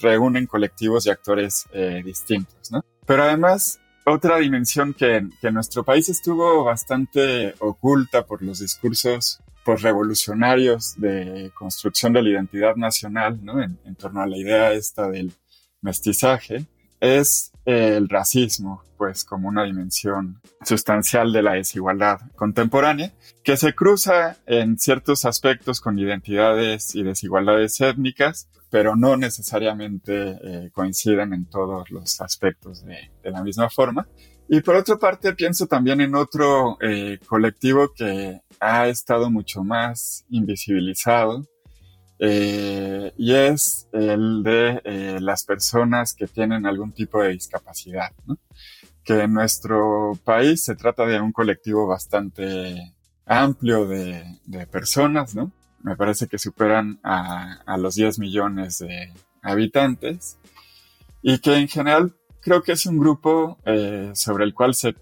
reúnen 0.00 0.46
colectivos 0.46 1.04
y 1.04 1.10
actores 1.10 1.66
distintos, 2.04 2.70
¿no? 2.70 2.82
Pero 3.04 3.24
además, 3.24 3.80
otra 4.06 4.38
dimensión 4.38 4.94
que, 4.94 5.28
que, 5.42 5.48
en 5.48 5.54
nuestro 5.54 5.82
país 5.82 6.08
estuvo 6.08 6.64
bastante 6.64 7.54
oculta 7.58 8.24
por 8.24 8.40
los 8.40 8.60
discursos 8.60 9.42
revolucionarios 9.76 10.94
de 10.96 11.50
construcción 11.54 12.12
de 12.12 12.22
la 12.22 12.30
identidad 12.30 12.76
nacional, 12.76 13.38
¿no? 13.42 13.62
En, 13.62 13.78
torno 13.96 14.22
a 14.22 14.26
la 14.26 14.36
idea 14.36 14.72
esta 14.72 15.08
del 15.08 15.32
mestizaje, 15.80 16.66
es 17.00 17.52
el 17.64 18.08
racismo, 18.08 18.82
pues 18.96 19.24
como 19.24 19.48
una 19.48 19.64
dimensión 19.64 20.40
sustancial 20.64 21.32
de 21.32 21.42
la 21.42 21.52
desigualdad 21.52 22.20
contemporánea, 22.34 23.12
que 23.44 23.56
se 23.56 23.74
cruza 23.74 24.36
en 24.46 24.78
ciertos 24.78 25.24
aspectos 25.24 25.80
con 25.80 25.98
identidades 25.98 26.94
y 26.94 27.02
desigualdades 27.02 27.80
étnicas, 27.80 28.48
pero 28.70 28.96
no 28.96 29.16
necesariamente 29.16 30.38
eh, 30.42 30.70
coinciden 30.72 31.32
en 31.32 31.46
todos 31.46 31.90
los 31.90 32.20
aspectos 32.20 32.84
de, 32.84 33.10
la 33.22 33.42
misma 33.42 33.68
forma. 33.70 34.06
Y 34.48 34.60
por 34.62 34.76
otra 34.76 34.96
parte, 34.96 35.34
pienso 35.34 35.66
también 35.66 36.00
en 36.00 36.14
otro 36.14 36.78
eh, 36.80 37.18
colectivo 37.26 37.92
que 37.94 38.40
ha 38.60 38.88
estado 38.88 39.30
mucho 39.30 39.64
más 39.64 40.24
invisibilizado, 40.30 41.46
eh, 42.20 43.12
y 43.16 43.34
es 43.34 43.88
el 43.92 44.42
de 44.42 44.80
eh, 44.84 45.18
las 45.20 45.44
personas 45.44 46.14
que 46.14 46.26
tienen 46.26 46.66
algún 46.66 46.92
tipo 46.92 47.22
de 47.22 47.30
discapacidad, 47.30 48.10
¿no? 48.26 48.38
que 49.08 49.22
en 49.22 49.32
nuestro 49.32 50.12
país 50.22 50.62
se 50.62 50.74
trata 50.74 51.06
de 51.06 51.18
un 51.18 51.32
colectivo 51.32 51.86
bastante 51.86 52.94
amplio 53.24 53.86
de, 53.86 54.22
de 54.44 54.66
personas, 54.66 55.34
¿no? 55.34 55.50
Me 55.82 55.96
parece 55.96 56.26
que 56.26 56.36
superan 56.36 57.00
a, 57.02 57.62
a, 57.64 57.78
los 57.78 57.94
10 57.94 58.18
millones 58.18 58.80
de 58.80 59.14
habitantes 59.40 60.36
y 61.22 61.38
que 61.38 61.54
en 61.56 61.68
general 61.68 62.17
creo 62.48 62.62
que 62.62 62.72
es 62.72 62.86
un 62.86 62.98
grupo 62.98 63.58
eh, 63.66 64.10
sobre 64.14 64.44
el 64.44 64.54
cual 64.54 64.74
se, 64.74 64.94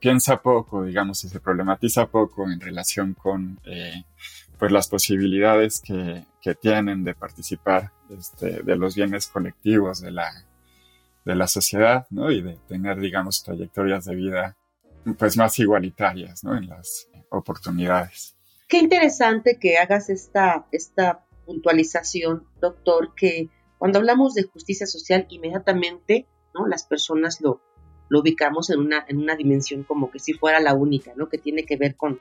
piensa 0.00 0.42
poco, 0.42 0.82
digamos, 0.82 1.22
y 1.22 1.28
se 1.28 1.38
problematiza 1.38 2.06
poco 2.06 2.50
en 2.50 2.60
relación 2.60 3.14
con 3.14 3.60
eh, 3.64 4.02
pues 4.58 4.72
las 4.72 4.88
posibilidades 4.88 5.80
que, 5.80 6.24
que 6.42 6.56
tienen 6.56 7.04
de 7.04 7.14
participar 7.14 7.92
este, 8.10 8.64
de 8.64 8.76
los 8.76 8.96
bienes 8.96 9.28
colectivos 9.28 10.00
de 10.00 10.10
la, 10.10 10.32
de 11.24 11.36
la 11.36 11.46
sociedad, 11.46 12.08
¿no? 12.10 12.32
Y 12.32 12.42
de 12.42 12.58
tener, 12.66 12.98
digamos, 12.98 13.44
trayectorias 13.44 14.06
de 14.06 14.16
vida 14.16 14.56
pues 15.16 15.36
más 15.36 15.56
igualitarias, 15.60 16.42
¿no? 16.42 16.56
En 16.56 16.68
las 16.68 17.08
oportunidades. 17.30 18.36
Qué 18.66 18.78
interesante 18.78 19.58
que 19.60 19.78
hagas 19.78 20.10
esta, 20.10 20.66
esta 20.72 21.24
puntualización, 21.46 22.48
doctor, 22.60 23.14
que 23.14 23.48
cuando 23.78 24.00
hablamos 24.00 24.34
de 24.34 24.42
justicia 24.42 24.86
social, 24.86 25.26
inmediatamente, 25.30 26.26
¿no? 26.54 26.66
Las 26.66 26.84
personas 26.84 27.40
lo, 27.40 27.60
lo 28.08 28.20
ubicamos 28.20 28.70
en 28.70 28.80
una, 28.80 29.04
en 29.08 29.18
una 29.18 29.36
dimensión 29.36 29.84
como 29.84 30.10
que 30.10 30.18
si 30.18 30.32
fuera 30.32 30.60
la 30.60 30.74
única, 30.74 31.12
¿no? 31.16 31.28
Que 31.28 31.38
tiene 31.38 31.64
que 31.64 31.76
ver 31.76 31.96
con 31.96 32.20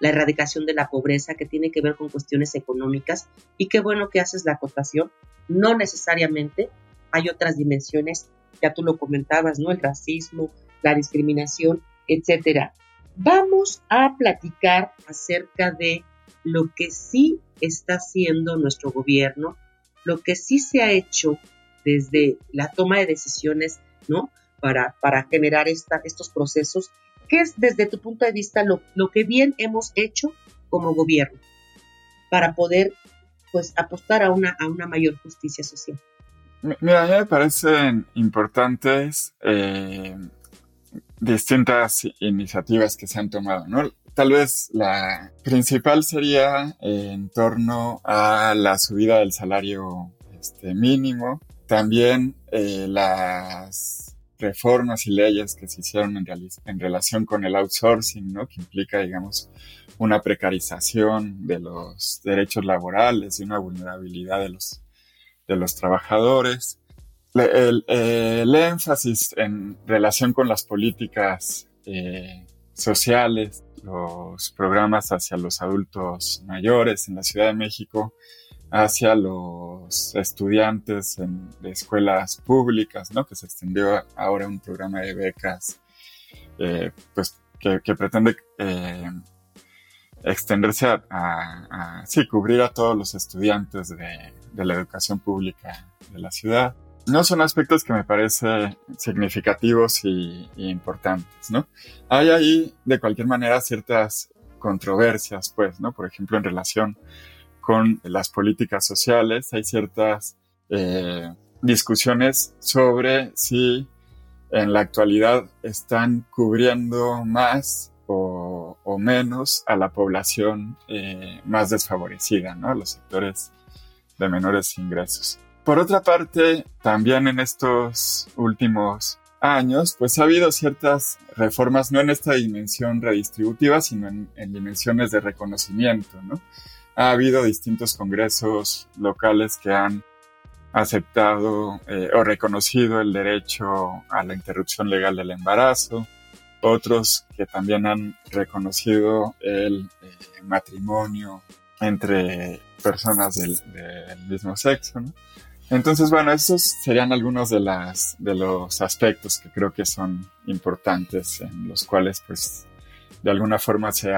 la 0.00 0.08
erradicación 0.08 0.66
de 0.66 0.74
la 0.74 0.90
pobreza, 0.90 1.34
que 1.34 1.46
tiene 1.46 1.70
que 1.70 1.80
ver 1.80 1.96
con 1.96 2.08
cuestiones 2.08 2.54
económicas, 2.54 3.28
y 3.56 3.68
qué 3.68 3.80
bueno 3.80 4.10
que 4.10 4.20
haces 4.20 4.44
la 4.44 4.52
acotación. 4.52 5.12
No 5.48 5.76
necesariamente 5.76 6.70
hay 7.12 7.28
otras 7.28 7.56
dimensiones, 7.56 8.28
ya 8.60 8.74
tú 8.74 8.82
lo 8.82 8.98
comentabas, 8.98 9.58
¿no? 9.58 9.70
El 9.70 9.80
racismo, 9.80 10.50
la 10.82 10.94
discriminación, 10.94 11.82
etcétera. 12.08 12.74
Vamos 13.14 13.82
a 13.88 14.16
platicar 14.16 14.92
acerca 15.06 15.70
de 15.70 16.04
lo 16.44 16.72
que 16.74 16.90
sí 16.90 17.40
está 17.60 17.94
haciendo 17.94 18.56
nuestro 18.56 18.90
gobierno, 18.90 19.56
lo 20.04 20.18
que 20.18 20.34
sí 20.34 20.58
se 20.58 20.82
ha 20.82 20.90
hecho 20.90 21.38
desde 21.84 22.38
la 22.52 22.68
toma 22.68 22.98
de 22.98 23.06
decisiones, 23.06 23.80
¿no? 24.08 24.30
Para, 24.60 24.94
para 25.00 25.24
generar 25.24 25.68
esta, 25.68 26.00
estos 26.04 26.28
procesos. 26.28 26.90
¿Qué 27.28 27.40
es 27.40 27.54
desde 27.56 27.86
tu 27.86 27.98
punto 27.98 28.24
de 28.24 28.32
vista 28.32 28.62
lo, 28.62 28.80
lo 28.94 29.08
que 29.08 29.24
bien 29.24 29.54
hemos 29.58 29.92
hecho 29.94 30.32
como 30.68 30.94
gobierno 30.94 31.38
para 32.30 32.54
poder 32.54 32.92
pues 33.52 33.74
apostar 33.76 34.22
a 34.22 34.30
una, 34.30 34.56
a 34.58 34.66
una 34.66 34.86
mayor 34.86 35.16
justicia 35.18 35.62
social? 35.62 35.98
Mira, 36.80 37.02
a 37.02 37.06
mí 37.06 37.12
me 37.12 37.26
parecen 37.26 38.06
importantes 38.14 39.34
eh, 39.42 40.16
distintas 41.20 42.06
iniciativas 42.20 42.96
que 42.96 43.06
se 43.06 43.18
han 43.18 43.30
tomado, 43.30 43.66
¿no? 43.66 43.90
Tal 44.14 44.32
vez 44.32 44.68
la 44.72 45.32
principal 45.42 46.04
sería 46.04 46.76
en 46.80 47.30
torno 47.30 48.00
a 48.04 48.54
la 48.54 48.78
subida 48.78 49.18
del 49.18 49.32
salario 49.32 50.12
este, 50.38 50.74
mínimo, 50.74 51.40
también 51.72 52.36
eh, 52.50 52.86
las 52.86 54.14
reformas 54.38 55.06
y 55.06 55.10
leyes 55.10 55.54
que 55.54 55.66
se 55.66 55.80
hicieron 55.80 56.18
en, 56.18 56.78
relación 56.78 57.24
con 57.24 57.46
el 57.46 57.56
outsourcing, 57.56 58.30
¿no? 58.30 58.46
Que 58.46 58.60
implica, 58.60 58.98
digamos, 58.98 59.48
una 59.96 60.20
precarización 60.20 61.46
de 61.46 61.60
los 61.60 62.20
derechos 62.24 62.66
laborales 62.66 63.40
y 63.40 63.44
una 63.44 63.56
vulnerabilidad 63.56 64.40
de 64.40 64.50
los 64.50 64.82
de 65.48 65.56
los 65.56 65.74
trabajadores. 65.74 66.78
El, 67.32 68.54
énfasis 68.54 69.34
en 69.38 69.78
relación 69.86 70.34
con 70.34 70.48
las 70.48 70.64
políticas 70.64 71.68
eh, 71.86 72.44
sociales, 72.74 73.64
los 73.82 74.50
programas 74.50 75.10
hacia 75.10 75.38
los 75.38 75.62
adultos 75.62 76.42
mayores 76.44 77.08
en 77.08 77.14
la 77.14 77.22
Ciudad 77.22 77.46
de 77.46 77.54
México, 77.54 78.12
hacia 78.72 79.14
los 79.14 80.14
estudiantes 80.14 81.18
en, 81.18 81.50
de 81.60 81.70
escuelas 81.70 82.40
públicas, 82.40 83.12
¿no? 83.12 83.26
Que 83.26 83.36
se 83.36 83.44
extendió 83.44 84.02
ahora 84.16 84.48
un 84.48 84.60
programa 84.60 85.00
de 85.00 85.14
becas, 85.14 85.78
eh, 86.58 86.90
pues 87.14 87.38
que, 87.60 87.94
pretende 87.94 88.34
eh, 88.58 89.10
extenderse 90.24 90.86
a, 91.10 92.02
sí, 92.06 92.26
cubrir 92.26 92.62
a 92.62 92.70
todos 92.70 92.96
los 92.96 93.14
estudiantes 93.14 93.90
de, 93.90 94.32
la 94.54 94.74
educación 94.74 95.18
pública 95.18 95.86
de 96.10 96.18
la 96.18 96.30
ciudad. 96.30 96.74
No 97.06 97.24
son 97.24 97.42
aspectos 97.42 97.84
que 97.84 97.92
me 97.92 98.04
parecen 98.04 98.78
significativos 98.96 100.00
y, 100.04 100.48
importantes, 100.56 101.50
¿no? 101.50 101.66
Hay 102.08 102.30
ahí, 102.30 102.74
de 102.86 102.98
cualquier 102.98 103.26
manera, 103.26 103.60
ciertas 103.60 104.30
controversias, 104.58 105.52
pues, 105.54 105.78
¿no? 105.78 105.92
Por 105.92 106.06
ejemplo, 106.06 106.38
en 106.38 106.44
relación 106.44 106.96
con 107.62 108.00
las 108.02 108.28
políticas 108.28 108.84
sociales, 108.84 109.50
hay 109.52 109.64
ciertas 109.64 110.36
eh, 110.68 111.32
discusiones 111.62 112.54
sobre 112.58 113.32
si 113.34 113.88
en 114.50 114.72
la 114.74 114.80
actualidad 114.80 115.44
están 115.62 116.26
cubriendo 116.30 117.24
más 117.24 117.90
o, 118.06 118.76
menos 118.98 119.64
a 119.66 119.74
la 119.74 119.88
población 119.88 120.76
eh, 120.86 121.40
más 121.46 121.70
desfavorecida, 121.70 122.54
¿no? 122.54 122.74
Los 122.74 122.90
sectores 122.90 123.50
de 124.18 124.28
menores 124.28 124.76
ingresos. 124.76 125.38
Por 125.64 125.78
otra 125.78 126.02
parte, 126.02 126.66
también 126.82 127.26
en 127.26 127.40
estos 127.40 128.28
últimos 128.36 129.18
años, 129.40 129.96
pues 129.98 130.18
ha 130.18 130.24
habido 130.24 130.52
ciertas 130.52 131.18
reformas, 131.36 131.90
no 131.90 132.00
en 132.00 132.10
esta 132.10 132.34
dimensión 132.34 133.02
redistributiva, 133.02 133.80
sino 133.80 134.08
en, 134.08 134.52
dimensiones 134.52 135.10
de 135.10 135.20
reconocimiento, 135.20 136.20
¿no? 136.22 136.40
Ha 136.94 137.10
habido 137.10 137.44
distintos 137.44 137.96
congresos 137.96 138.88
locales 138.98 139.56
que 139.56 139.72
han 139.72 140.02
aceptado 140.72 141.80
eh, 141.86 142.10
o 142.14 142.24
reconocido 142.24 143.00
el 143.00 143.12
derecho 143.12 144.02
a 144.08 144.22
la 144.24 144.34
interrupción 144.34 144.88
legal 144.88 145.16
del 145.16 145.30
embarazo, 145.30 146.06
otros 146.62 147.26
que 147.36 147.46
también 147.46 147.86
han 147.86 148.16
reconocido 148.30 149.34
el 149.40 149.88
eh, 150.02 150.42
matrimonio 150.42 151.42
entre 151.80 152.60
personas 152.82 153.36
del, 153.36 153.58
mismo 154.28 154.56
sexo. 154.56 155.02
Entonces, 155.70 156.10
bueno, 156.10 156.32
esos 156.32 156.62
serían 156.62 157.12
algunos 157.12 157.50
de, 157.50 157.60
las, 157.60 158.16
de 158.18 158.34
los 158.34 158.80
aspectos 158.82 159.38
que 159.38 159.50
creo 159.50 159.72
que 159.72 159.86
son 159.86 160.28
importantes, 160.46 161.40
en 161.40 161.68
los 161.68 161.84
cuales, 161.84 162.22
pues, 162.26 162.66
de 163.22 163.30
alguna 163.30 163.58
forma 163.58 163.90
se, 163.92 164.12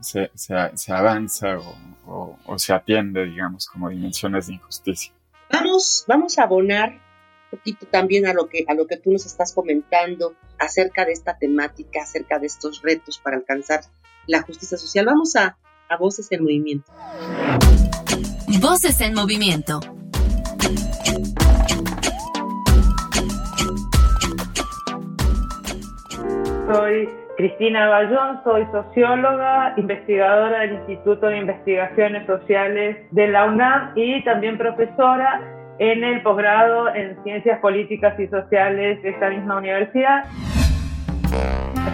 se, 0.00 0.30
se, 0.34 0.92
avanza 0.92 1.58
o, 2.06 2.38
o, 2.46 2.58
se 2.58 2.72
atiende, 2.72 3.24
digamos, 3.24 3.66
como 3.66 3.88
dimensiones 3.88 4.46
de 4.46 4.54
injusticia. 4.54 5.12
Vamos, 5.50 6.04
vamos 6.06 6.38
a 6.38 6.44
abonar 6.44 6.92
un 6.92 7.58
poquito 7.58 7.86
también 7.86 8.26
a 8.26 8.32
lo, 8.32 8.48
que, 8.48 8.64
a 8.68 8.74
lo 8.74 8.86
que 8.86 8.96
tú 8.96 9.10
nos 9.10 9.26
estás 9.26 9.52
comentando 9.52 10.34
acerca 10.58 11.04
de 11.04 11.12
esta 11.12 11.36
temática, 11.38 12.02
acerca 12.02 12.38
de 12.38 12.46
estos 12.46 12.82
retos 12.82 13.18
para 13.18 13.36
alcanzar 13.36 13.80
la 14.26 14.42
justicia 14.42 14.76
social. 14.76 15.06
Vamos 15.06 15.34
a, 15.36 15.56
a 15.88 15.96
Voces 15.96 16.30
en 16.30 16.42
Movimiento. 16.42 16.92
Voces 18.60 19.00
en 19.00 19.14
Movimiento. 19.14 19.80
Soy 26.66 27.08
Cristina 27.38 27.88
Bayón, 27.88 28.40
soy 28.42 28.66
socióloga, 28.72 29.72
investigadora 29.76 30.58
del 30.58 30.72
Instituto 30.72 31.28
de 31.28 31.38
Investigaciones 31.38 32.26
Sociales 32.26 32.96
de 33.12 33.28
la 33.28 33.44
UNAM 33.44 33.92
y 33.94 34.24
también 34.24 34.58
profesora 34.58 35.40
en 35.78 36.02
el 36.02 36.20
posgrado 36.22 36.92
en 36.92 37.16
Ciencias 37.22 37.60
Políticas 37.60 38.18
y 38.18 38.26
Sociales 38.26 39.00
de 39.04 39.10
esta 39.10 39.30
misma 39.30 39.58
universidad. 39.58 40.24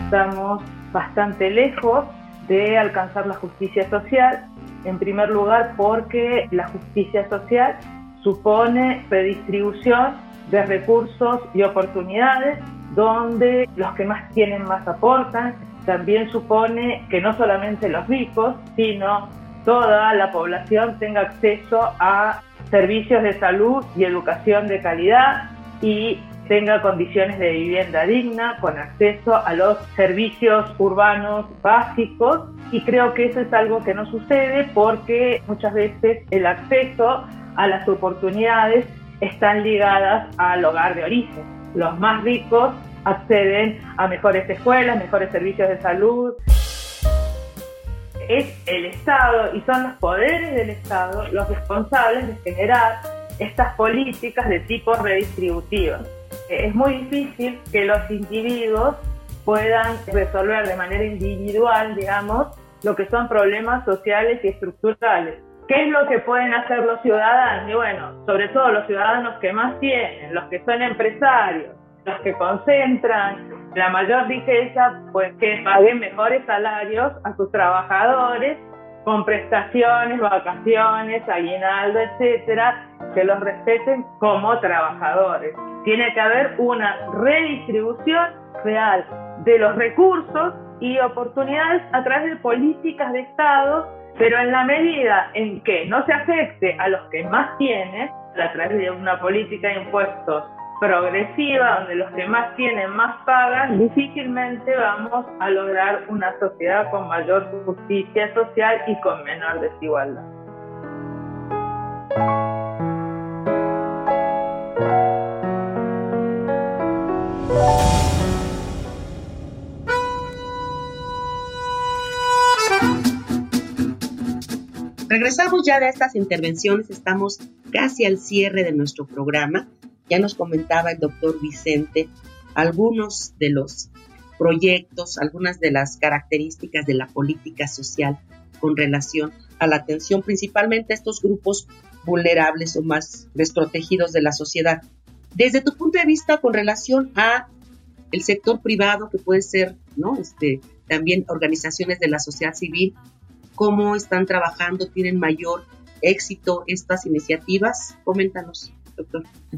Estamos 0.04 0.62
bastante 0.92 1.50
lejos 1.50 2.06
de 2.48 2.78
alcanzar 2.78 3.26
la 3.26 3.34
justicia 3.34 3.86
social 3.90 4.46
en 4.86 4.98
primer 4.98 5.28
lugar, 5.28 5.74
porque 5.76 6.48
la 6.52 6.68
justicia 6.68 7.28
social 7.28 7.76
supone 8.22 9.04
redistribución 9.10 10.14
de 10.50 10.64
recursos 10.64 11.40
y 11.54 11.62
oportunidades 11.62 12.58
donde 12.94 13.68
los 13.76 13.92
que 13.94 14.04
más 14.04 14.30
tienen 14.32 14.64
más 14.64 14.86
aportan. 14.86 15.54
También 15.86 16.30
supone 16.30 17.04
que 17.10 17.20
no 17.20 17.36
solamente 17.36 17.88
los 17.88 18.06
ricos, 18.06 18.54
sino 18.76 19.28
toda 19.64 20.14
la 20.14 20.30
población 20.30 20.98
tenga 20.98 21.22
acceso 21.22 21.92
a 21.98 22.42
servicios 22.70 23.22
de 23.22 23.38
salud 23.38 23.84
y 23.96 24.04
educación 24.04 24.66
de 24.66 24.80
calidad 24.80 25.50
y 25.82 26.20
tenga 26.48 26.82
condiciones 26.82 27.38
de 27.38 27.52
vivienda 27.52 28.04
digna, 28.04 28.58
con 28.60 28.78
acceso 28.78 29.34
a 29.34 29.54
los 29.54 29.78
servicios 29.96 30.70
urbanos 30.78 31.46
básicos 31.62 32.48
y 32.70 32.82
creo 32.82 33.14
que 33.14 33.26
eso 33.26 33.40
es 33.40 33.52
algo 33.52 33.82
que 33.82 33.94
no 33.94 34.06
sucede 34.06 34.68
porque 34.74 35.42
muchas 35.46 35.72
veces 35.72 36.22
el 36.30 36.46
acceso 36.46 37.24
a 37.56 37.66
las 37.66 37.88
oportunidades 37.88 38.86
están 39.20 39.62
ligadas 39.62 40.34
al 40.38 40.64
hogar 40.64 40.94
de 40.94 41.04
origen. 41.04 41.44
Los 41.74 41.98
más 41.98 42.22
ricos 42.22 42.74
acceden 43.04 43.80
a 43.96 44.08
mejores 44.08 44.48
escuelas, 44.48 44.98
mejores 44.98 45.30
servicios 45.30 45.68
de 45.68 45.80
salud. 45.80 46.34
Es 48.28 48.56
el 48.66 48.86
Estado 48.86 49.54
y 49.54 49.60
son 49.62 49.82
los 49.82 49.92
poderes 49.94 50.54
del 50.54 50.70
Estado 50.70 51.28
los 51.28 51.48
responsables 51.48 52.28
de 52.28 52.52
generar 52.52 53.00
estas 53.38 53.74
políticas 53.74 54.48
de 54.48 54.60
tipo 54.60 54.94
redistributivo 54.94 55.96
es 56.48 56.74
muy 56.74 56.98
difícil 56.98 57.60
que 57.70 57.84
los 57.84 58.10
individuos 58.10 58.96
puedan 59.44 59.96
resolver 60.06 60.66
de 60.66 60.76
manera 60.76 61.04
individual, 61.04 61.94
digamos, 61.94 62.48
lo 62.82 62.94
que 62.94 63.06
son 63.08 63.28
problemas 63.28 63.84
sociales 63.84 64.40
y 64.42 64.48
estructurales. 64.48 65.38
¿Qué 65.66 65.82
es 65.82 65.88
lo 65.88 66.06
que 66.08 66.18
pueden 66.20 66.52
hacer 66.52 66.84
los 66.84 67.00
ciudadanos? 67.00 67.70
Y 67.70 67.74
bueno, 67.74 68.12
sobre 68.26 68.48
todo 68.48 68.70
los 68.70 68.86
ciudadanos 68.86 69.34
que 69.40 69.52
más 69.52 69.78
tienen, 69.80 70.34
los 70.34 70.44
que 70.44 70.62
son 70.64 70.82
empresarios, 70.82 71.74
los 72.04 72.20
que 72.20 72.34
concentran 72.34 73.48
la 73.74 73.88
mayor 73.88 74.26
riqueza, 74.26 75.00
pues 75.12 75.32
que 75.40 75.62
paguen 75.64 76.00
mejores 76.00 76.44
salarios 76.44 77.12
a 77.24 77.34
sus 77.36 77.50
trabajadores 77.50 78.58
con 79.04 79.24
prestaciones, 79.24 80.20
vacaciones, 80.20 81.28
aguinaldo, 81.28 81.98
etcétera, 81.98 82.86
que 83.14 83.24
los 83.24 83.40
respeten 83.40 84.04
como 84.18 84.58
trabajadores. 84.60 85.54
Tiene 85.84 86.12
que 86.14 86.20
haber 86.20 86.54
una 86.58 86.96
redistribución 87.12 88.26
real 88.64 89.04
de 89.44 89.58
los 89.58 89.74
recursos 89.76 90.54
y 90.80 90.98
oportunidades 90.98 91.82
a 91.92 92.02
través 92.04 92.30
de 92.30 92.36
políticas 92.36 93.12
de 93.12 93.20
Estado, 93.20 93.88
pero 94.18 94.38
en 94.38 94.52
la 94.52 94.64
medida 94.64 95.30
en 95.34 95.60
que 95.62 95.86
no 95.86 96.04
se 96.06 96.12
afecte 96.12 96.76
a 96.78 96.88
los 96.88 97.00
que 97.10 97.24
más 97.24 97.56
tienen, 97.58 98.10
a 98.40 98.52
través 98.52 98.78
de 98.78 98.90
una 98.90 99.20
política 99.20 99.68
de 99.68 99.82
impuestos 99.82 100.44
progresiva, 100.80 101.78
donde 101.78 101.94
los 101.96 102.10
que 102.12 102.26
más 102.26 102.54
tienen 102.56 102.90
más 102.90 103.16
pagan, 103.24 103.78
difícilmente 103.78 104.76
vamos 104.76 105.24
a 105.40 105.50
lograr 105.50 106.02
una 106.08 106.38
sociedad 106.38 106.90
con 106.90 107.08
mayor 107.08 107.48
justicia 107.64 108.32
social 108.34 108.82
y 108.86 109.00
con 109.00 109.22
menor 109.24 109.60
desigualdad. 109.60 110.22
Regresamos 125.14 125.64
ya 125.64 125.78
de 125.78 125.88
estas 125.88 126.16
intervenciones, 126.16 126.90
estamos 126.90 127.38
casi 127.70 128.04
al 128.04 128.18
cierre 128.18 128.64
de 128.64 128.72
nuestro 128.72 129.06
programa. 129.06 129.68
Ya 130.10 130.18
nos 130.18 130.34
comentaba 130.34 130.90
el 130.90 130.98
doctor 130.98 131.40
Vicente 131.40 132.08
algunos 132.54 133.32
de 133.38 133.50
los 133.50 133.90
proyectos, 134.40 135.18
algunas 135.18 135.60
de 135.60 135.70
las 135.70 135.98
características 135.98 136.84
de 136.84 136.94
la 136.94 137.06
política 137.06 137.68
social 137.68 138.18
con 138.58 138.76
relación 138.76 139.32
a 139.60 139.68
la 139.68 139.76
atención 139.76 140.20
principalmente 140.20 140.92
a 140.92 140.96
estos 140.96 141.22
grupos 141.22 141.68
vulnerables 142.04 142.76
o 142.76 142.82
más 142.82 143.28
desprotegidos 143.34 144.10
de 144.10 144.22
la 144.22 144.32
sociedad. 144.32 144.82
Desde 145.32 145.60
tu 145.60 145.76
punto 145.76 146.00
de 146.00 146.06
vista 146.06 146.38
con 146.38 146.54
relación 146.54 147.12
a 147.14 147.46
el 148.10 148.24
sector 148.24 148.60
privado 148.60 149.10
que 149.10 149.18
puede 149.18 149.42
ser, 149.42 149.76
¿no? 149.94 150.16
Este, 150.18 150.60
también 150.88 151.24
organizaciones 151.28 152.00
de 152.00 152.08
la 152.08 152.18
sociedad 152.18 152.54
civil, 152.54 152.96
cómo 153.54 153.96
están 153.96 154.26
trabajando, 154.26 154.86
tienen 154.88 155.18
mayor 155.18 155.64
éxito 156.02 156.64
estas 156.66 157.06
iniciativas. 157.06 157.96
Coméntanos. 158.04 158.72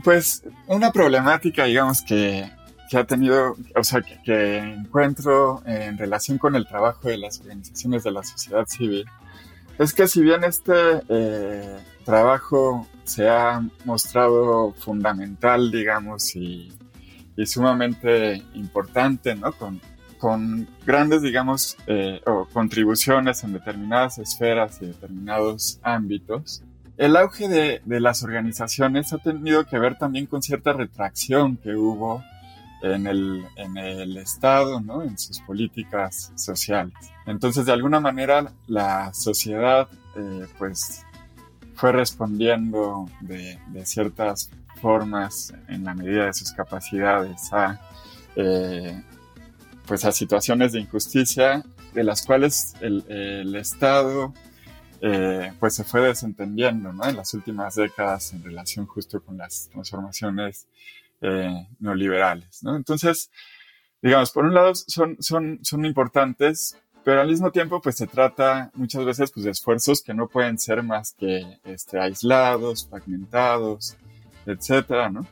Pues 0.02 0.44
una 0.66 0.92
problemática, 0.92 1.64
digamos, 1.64 2.02
que, 2.02 2.50
ha 2.94 3.04
tenido, 3.04 3.56
o 3.74 3.84
sea, 3.84 4.00
que, 4.00 4.58
encuentro 4.58 5.62
en 5.66 5.98
relación 5.98 6.38
con 6.38 6.54
el 6.54 6.66
trabajo 6.66 7.08
de 7.08 7.18
las 7.18 7.40
organizaciones 7.40 8.04
de 8.04 8.10
la 8.12 8.22
sociedad 8.22 8.64
civil, 8.66 9.04
es 9.78 9.92
que 9.92 10.08
si 10.08 10.22
bien 10.22 10.42
este 10.44 10.72
eh, 11.08 11.76
trabajo 12.04 12.86
se 13.04 13.28
ha 13.28 13.62
mostrado 13.84 14.72
fundamental, 14.72 15.70
digamos, 15.70 16.34
y, 16.36 16.72
sumamente 17.44 18.42
importante, 18.54 19.34
¿no? 19.34 19.52
Con 20.26 20.66
grandes, 20.84 21.22
digamos, 21.22 21.76
eh, 21.86 22.20
o 22.26 22.46
contribuciones 22.46 23.44
en 23.44 23.52
determinadas 23.52 24.18
esferas 24.18 24.82
y 24.82 24.86
determinados 24.86 25.78
ámbitos, 25.84 26.64
el 26.96 27.14
auge 27.14 27.46
de, 27.46 27.80
las 28.00 28.24
organizaciones 28.24 29.12
ha 29.12 29.18
tenido 29.18 29.64
que 29.66 29.78
ver 29.78 29.96
también 29.96 30.26
con 30.26 30.42
cierta 30.42 30.72
retracción 30.72 31.56
que 31.58 31.76
hubo 31.76 32.24
en 32.82 33.06
el, 33.06 33.44
en 33.54 33.78
el 33.78 34.16
Estado, 34.16 34.80
¿no? 34.80 35.04
en 35.04 35.16
sus 35.16 35.38
políticas 35.42 36.32
sociales. 36.34 36.94
Entonces, 37.24 37.64
de 37.64 37.74
alguna 37.74 38.00
manera, 38.00 38.50
la 38.66 39.14
sociedad, 39.14 39.86
eh, 40.16 40.48
pues, 40.58 41.04
fue 41.76 41.92
respondiendo 41.92 43.08
de, 43.20 43.60
ciertas 43.84 44.50
formas, 44.82 45.54
en 45.68 45.84
la 45.84 45.94
medida 45.94 46.26
de 46.26 46.32
sus 46.32 46.50
capacidades, 46.50 47.52
a, 47.52 47.80
eh, 48.34 49.04
pues, 49.86 50.04
a 50.04 50.12
situaciones 50.12 50.72
de 50.72 50.80
injusticia 50.80 51.64
de 51.94 52.04
las 52.04 52.24
cuales 52.26 52.74
el, 52.80 53.04
el 53.08 53.54
Estado 53.54 54.34
eh, 55.00 55.52
pues 55.60 55.74
se 55.74 55.84
fue 55.84 56.00
desentendiendo 56.00 56.92
¿no? 56.92 57.06
en 57.06 57.16
las 57.16 57.34
últimas 57.34 57.74
décadas 57.74 58.32
en 58.32 58.42
relación 58.42 58.86
justo 58.86 59.22
con 59.22 59.36
las 59.36 59.68
transformaciones 59.70 60.68
eh, 61.20 61.68
neoliberales. 61.78 62.62
¿no? 62.62 62.76
Entonces, 62.76 63.30
digamos, 64.00 64.30
por 64.30 64.44
un 64.46 64.54
lado 64.54 64.74
son, 64.74 65.16
son, 65.20 65.58
son 65.62 65.84
importantes, 65.84 66.76
pero 67.04 67.20
al 67.20 67.28
mismo 67.28 67.52
tiempo 67.52 67.80
pues 67.80 67.96
se 67.96 68.06
trata 68.06 68.70
muchas 68.74 69.04
veces 69.04 69.30
pues, 69.32 69.44
de 69.44 69.50
esfuerzos 69.50 70.02
que 70.02 70.14
no 70.14 70.28
pueden 70.28 70.58
ser 70.58 70.82
más 70.82 71.12
que 71.12 71.58
este, 71.64 72.00
aislados, 72.00 72.88
fragmentados, 72.88 73.96
etcétera, 74.46 75.10
¿no? 75.10 75.26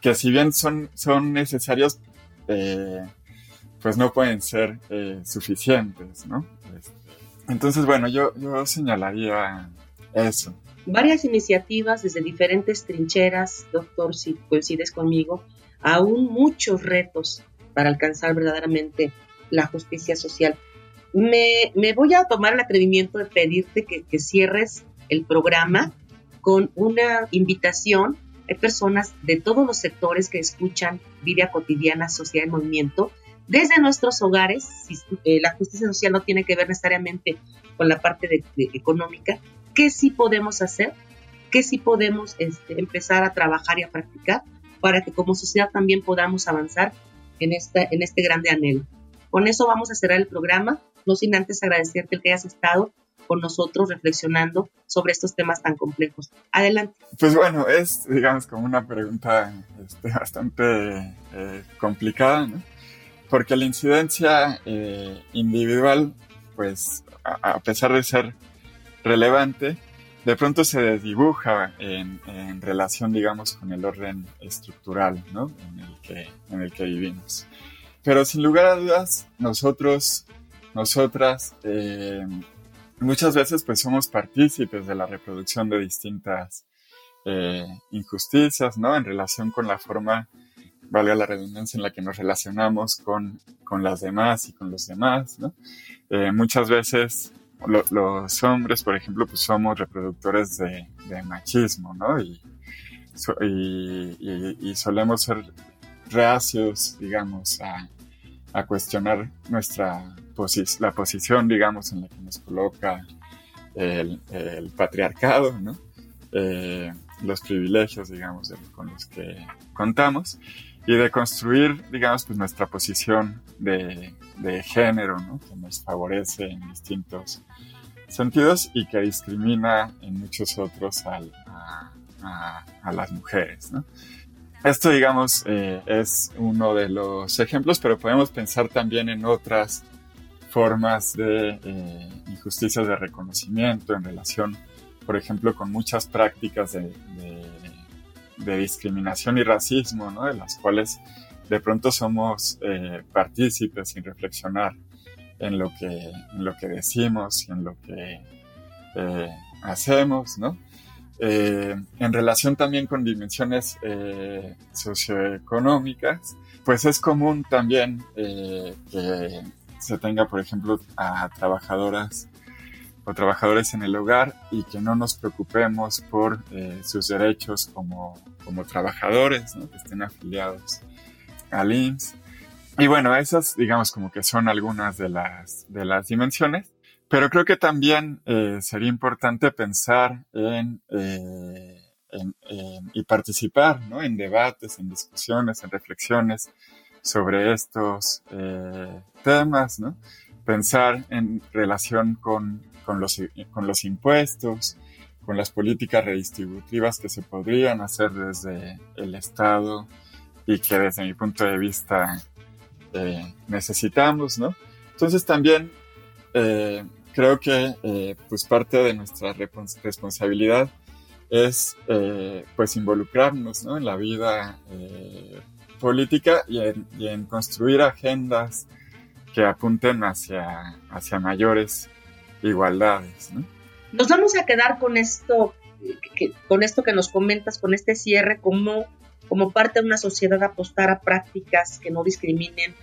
Que 0.00 0.14
si 0.14 0.30
bien 0.30 0.52
son, 0.52 0.88
son 0.94 1.32
necesarios, 1.32 2.00
eh, 2.48 3.06
pues 3.82 3.96
no 3.96 4.12
pueden 4.12 4.42
ser 4.42 4.78
suficientes, 5.24 6.26
¿no? 6.26 6.46
Este, 6.76 6.92
entonces, 7.48 7.84
bueno, 7.84 8.08
yo, 8.08 8.32
yo 8.36 8.64
señalaría 8.66 9.70
eso. 10.14 10.54
Varias 10.86 11.24
iniciativas 11.24 12.02
desde 12.02 12.20
diferentes 12.20 12.84
trincheras, 12.84 13.66
doctor, 13.72 14.14
si 14.14 14.34
coincides 14.48 14.92
conmigo, 14.92 15.44
aún 15.80 16.26
muchos 16.26 16.82
retos 16.82 17.42
para 17.74 17.90
alcanzar 17.90 18.34
verdaderamente 18.34 19.12
la 19.50 19.66
justicia 19.66 20.16
social. 20.16 20.56
Me, 21.12 21.72
voy 21.94 22.14
a 22.14 22.24
tomar 22.24 22.54
el 22.54 22.60
atrevimiento 22.60 23.18
de 23.18 23.26
pedirte 23.26 23.84
que, 23.84 24.04
que 24.04 24.18
cierres 24.18 24.84
el 25.08 25.24
programa 25.24 25.92
con 26.40 26.70
una 26.74 27.28
invitación. 27.30 28.16
Hay 28.48 28.56
personas 28.56 29.14
de 29.22 29.40
todos 29.40 29.66
los 29.66 29.76
sectores 29.76 30.28
que 30.28 30.38
escuchan 30.38 31.00
Vida 31.22 31.50
Cotidiana, 31.50 32.08
Sociedad 32.08 32.46
en 32.46 32.52
Movimiento, 32.52 33.10
desde 33.50 33.80
nuestros 33.80 34.22
hogares. 34.22 34.68
Eh, 35.24 35.40
la 35.42 35.52
justicia 35.54 35.88
social 35.88 36.12
no 36.12 36.22
tiene 36.22 36.44
que 36.44 36.56
ver 36.56 36.68
necesariamente 36.68 37.36
con 37.76 37.88
la 37.88 38.00
parte 38.00 38.28
de, 38.28 38.44
económica. 38.72 39.38
¿Qué 39.74 39.90
sí 39.90 40.10
podemos 40.10 40.62
hacer? 40.62 40.94
¿Qué 41.50 41.62
sí 41.62 41.78
podemos 41.78 42.36
este, 42.38 42.78
empezar 42.80 43.24
a 43.24 43.34
trabajar 43.34 43.78
y 43.78 43.82
a 43.82 43.90
practicar 43.90 44.42
para 44.80 45.02
que 45.02 45.12
como 45.12 45.34
sociedad 45.34 45.68
también 45.70 46.02
podamos 46.02 46.46
avanzar 46.46 46.92
en, 47.40 47.52
esta, 47.52 47.82
en 47.82 48.02
este 48.02 48.22
grande 48.22 48.50
anhelo? 48.50 48.86
Con 49.30 49.48
eso 49.48 49.66
vamos 49.66 49.90
a 49.90 49.94
cerrar 49.94 50.18
el 50.18 50.28
programa, 50.28 50.80
no 51.04 51.16
sin 51.16 51.34
antes 51.34 51.62
agradecerte 51.62 52.16
el 52.16 52.22
que 52.22 52.30
hayas 52.30 52.44
estado 52.44 52.92
con 53.26 53.40
nosotros 53.40 53.88
reflexionando 53.88 54.68
sobre 54.86 55.12
estos 55.12 55.34
temas 55.34 55.62
tan 55.62 55.76
complejos. 55.76 56.30
Adelante. 56.52 56.94
Pues 57.18 57.34
bueno, 57.34 57.68
es, 57.68 58.08
digamos, 58.08 58.46
como 58.46 58.64
una 58.64 58.86
pregunta 58.86 59.52
este, 59.84 60.08
bastante 60.10 61.14
eh, 61.32 61.62
complicada, 61.78 62.46
¿no? 62.46 62.62
Porque 63.30 63.56
la 63.56 63.64
incidencia 63.64 64.60
eh, 64.66 65.22
individual, 65.32 66.12
pues 66.56 67.04
a, 67.24 67.60
pesar 67.60 67.92
de 67.92 68.02
ser 68.02 68.34
relevante, 69.04 69.78
de 70.24 70.36
pronto 70.36 70.64
se 70.64 70.82
desdibuja 70.82 71.72
en, 71.78 72.20
relación, 72.60 73.12
digamos, 73.12 73.54
con 73.54 73.72
el 73.72 73.84
orden 73.84 74.26
estructural 74.40 75.24
¿no? 75.32 75.50
en, 75.60 75.80
el 75.80 76.00
que, 76.02 76.28
en 76.50 76.60
el 76.60 76.72
que 76.72 76.84
vivimos. 76.84 77.46
Pero 78.02 78.24
sin 78.24 78.42
lugar 78.42 78.66
a 78.66 78.76
dudas, 78.76 79.28
nosotros, 79.38 80.26
nosotras, 80.74 81.54
eh, 81.62 82.26
muchas 82.98 83.34
veces 83.34 83.62
pues 83.62 83.80
somos 83.80 84.08
partícipes 84.08 84.86
de 84.86 84.94
la 84.94 85.06
reproducción 85.06 85.68
de 85.68 85.78
distintas 85.78 86.64
eh, 87.24 87.66
injusticias, 87.90 88.76
¿no? 88.78 88.96
En 88.96 89.04
relación 89.04 89.50
con 89.50 89.66
la 89.66 89.78
forma 89.78 90.28
valga 90.90 91.14
la 91.14 91.26
redundancia, 91.26 91.78
en 91.78 91.82
la 91.82 91.92
que 91.92 92.02
nos 92.02 92.16
relacionamos 92.16 92.96
con, 92.96 93.40
con 93.64 93.82
las 93.82 94.00
demás 94.00 94.48
y 94.48 94.52
con 94.52 94.70
los 94.70 94.86
demás, 94.86 95.38
¿no? 95.38 95.54
Eh, 96.10 96.32
muchas 96.32 96.68
veces 96.68 97.32
los 97.90 98.42
hombres, 98.42 98.82
por 98.82 98.96
ejemplo, 98.96 99.26
pues 99.26 99.40
somos 99.40 99.78
reproductores 99.78 100.58
de, 100.58 100.88
machismo, 101.24 101.94
¿no? 101.94 102.20
Y, 102.20 102.40
y, 104.60 104.74
solemos 104.74 105.22
ser 105.22 105.44
reacios, 106.08 106.96
digamos, 106.98 107.60
a, 107.60 107.88
a 108.52 108.66
cuestionar 108.66 109.30
nuestra 109.48 110.14
la 110.78 110.92
posición, 110.92 111.48
digamos, 111.48 111.92
en 111.92 112.00
la 112.00 112.08
que 112.08 112.20
nos 112.20 112.38
coloca 112.38 113.06
el, 113.74 114.20
el 114.30 114.70
patriarcado, 114.70 115.58
¿no? 115.60 115.76
Eh, 116.32 116.92
los 117.22 117.40
privilegios, 117.42 118.08
digamos, 118.08 118.52
con 118.72 118.86
los 118.86 119.04
que 119.06 119.46
contamos 119.74 120.38
y 120.86 120.96
de 120.96 121.10
construir, 121.10 121.84
digamos, 121.90 122.24
pues 122.24 122.38
nuestra 122.38 122.66
posición 122.66 123.42
de, 123.58 124.14
de 124.38 124.62
género, 124.62 125.18
¿no? 125.18 125.38
Que 125.40 125.54
nos 125.56 125.82
favorece 125.82 126.44
en 126.44 126.60
distintos 126.68 127.42
sentidos 128.10 128.70
y 128.74 128.86
que 128.86 129.00
discrimina 129.00 129.92
en 130.02 130.18
muchos 130.18 130.58
otros 130.58 131.04
a, 131.06 131.20
las 132.92 133.12
mujeres. 133.12 133.72
Esto, 134.62 134.90
digamos, 134.90 135.42
eh, 135.46 135.80
es 135.86 136.32
uno 136.36 136.74
de 136.74 136.88
los 136.88 137.38
ejemplos, 137.40 137.78
pero 137.78 137.98
podemos 137.98 138.30
pensar 138.30 138.68
también 138.68 139.08
en 139.08 139.24
otras 139.24 139.84
formas 140.50 141.14
de 141.14 141.60
eh, 141.64 142.08
injusticias 142.26 142.86
de 142.86 142.96
reconocimiento 142.96 143.94
en 143.94 144.04
relación, 144.04 144.56
por 145.06 145.16
ejemplo, 145.16 145.54
con 145.54 145.72
muchas 145.72 146.06
prácticas 146.06 146.72
de, 146.72 146.92
discriminación 148.44 149.38
y 149.38 149.42
racismo, 149.42 150.10
¿no? 150.10 150.24
de 150.26 150.34
las 150.34 150.56
cuales 150.56 151.00
de 151.50 151.60
pronto 151.60 151.90
somos 151.90 152.58
eh, 152.62 153.02
partícipes 153.12 153.88
sin 153.90 154.04
reflexionar 154.04 154.72
en 155.38 155.58
lo 155.58 155.72
que, 155.78 155.86
en 155.86 156.44
lo 156.44 156.56
que 156.56 156.68
decimos 156.68 157.48
en 157.48 157.64
lo 157.64 157.76
que 157.82 158.20
eh, 158.94 159.28
hacemos, 159.62 160.38
¿no? 160.38 160.56
Eh, 161.18 161.74
en 161.98 162.12
relación 162.12 162.56
también 162.56 162.86
con 162.86 163.04
dimensiones 163.04 163.76
socioeconómicas, 164.72 166.36
pues 166.64 166.84
es 166.86 166.98
común 166.98 167.44
también 167.48 168.02
que 168.14 169.42
se 169.78 169.98
tenga, 169.98 170.26
por 170.26 170.40
ejemplo, 170.40 170.80
a 170.96 171.28
trabajadoras 171.28 172.28
o 173.10 173.14
trabajadores 173.14 173.74
en 173.74 173.82
el 173.82 173.94
hogar 173.96 174.34
y 174.50 174.62
que 174.62 174.80
no 174.80 174.94
nos 174.94 175.16
preocupemos 175.16 176.00
por 176.00 176.44
sus 176.84 177.08
derechos 177.08 177.70
como, 177.74 178.14
como 178.44 178.64
trabajadores, 178.64 179.56
¿no? 179.56 179.68
que 179.68 179.76
estén 179.76 180.02
afiliados 180.02 180.80
al 181.50 181.72
IMSS. 181.72 182.14
Y 182.78 182.86
bueno, 182.86 183.14
esas 183.16 183.56
digamos 183.56 183.90
como 183.90 184.10
que 184.10 184.22
son 184.22 184.48
algunas 184.48 184.96
de 184.96 185.08
las, 185.08 185.66
de 185.68 185.84
las 185.84 186.06
dimensiones, 186.06 186.72
pero 187.08 187.28
creo 187.28 187.44
que 187.44 187.56
también 187.56 188.22
eh, 188.24 188.58
sería 188.60 188.88
importante 188.88 189.50
pensar 189.50 190.24
en, 190.32 190.80
eh, 190.90 191.76
y 192.92 193.02
participar 193.04 193.80
¿no? 193.82 194.02
en 194.02 194.16
debates, 194.16 194.78
en 194.78 194.88
discusiones, 194.88 195.62
en 195.64 195.70
reflexiones 195.70 196.50
sobre 197.02 197.52
estos 197.52 198.22
eh, 198.30 199.02
temas, 199.24 199.80
¿no? 199.80 199.96
pensar 200.44 201.04
en 201.10 201.42
relación 201.52 202.14
con, 202.14 202.62
con, 202.90 202.98
los, 202.98 203.22
con 203.52 203.68
los 203.68 203.84
impuestos, 203.84 204.76
con 205.24 205.36
las 205.36 205.52
políticas 205.52 206.04
redistributivas 206.04 206.98
que 206.98 207.08
se 207.08 207.22
podrían 207.22 207.80
hacer 207.82 208.10
desde 208.10 208.80
el 208.96 209.14
Estado 209.14 209.86
y 210.44 210.58
que 210.58 210.76
desde 210.76 211.04
mi 211.04 211.14
punto 211.14 211.44
de 211.44 211.56
vista 211.56 212.20
eh, 212.92 213.32
necesitamos, 213.46 214.40
¿no? 214.40 214.56
Entonces 214.90 215.24
también 215.24 215.70
eh, 216.34 216.84
creo 217.12 217.38
que 217.38 217.76
eh, 217.80 218.16
pues 218.28 218.44
parte 218.44 218.78
de 218.78 218.92
nuestra 218.92 219.34
responsabilidad 219.34 220.68
es 221.30 221.76
pues 222.56 222.74
involucrarnos 222.74 223.62
¿no? 223.62 223.76
en 223.76 223.84
la 223.84 223.94
vida 223.94 224.58
política 225.78 226.42
y 226.48 227.06
en, 227.06 227.24
construir 227.26 227.82
agendas 227.82 228.66
que 229.32 229.44
apunten 229.44 230.02
hacia, 230.02 230.76
hacia 230.90 231.20
mayores 231.20 231.88
igualdades. 232.42 233.30
¿no? 233.32 233.44
Nos 233.92 234.08
vamos 234.08 234.36
a 234.36 234.46
quedar 234.46 234.78
con 234.78 234.96
esto, 234.96 235.54
que, 236.14 236.32
con 236.48 236.62
esto 236.62 236.82
que 236.82 236.92
nos 236.92 237.08
comentas, 237.08 237.58
con 237.58 237.74
este 237.74 237.94
cierre, 237.94 238.38
como 238.40 238.86
como 239.30 239.52
parte 239.52 239.80
de 239.80 239.86
una 239.86 239.96
sociedad 239.96 240.42
apostar 240.42 240.90
a 240.90 241.00
prácticas 241.00 241.78
que 241.78 241.92
no 241.92 242.02
discriminen, 242.02 242.74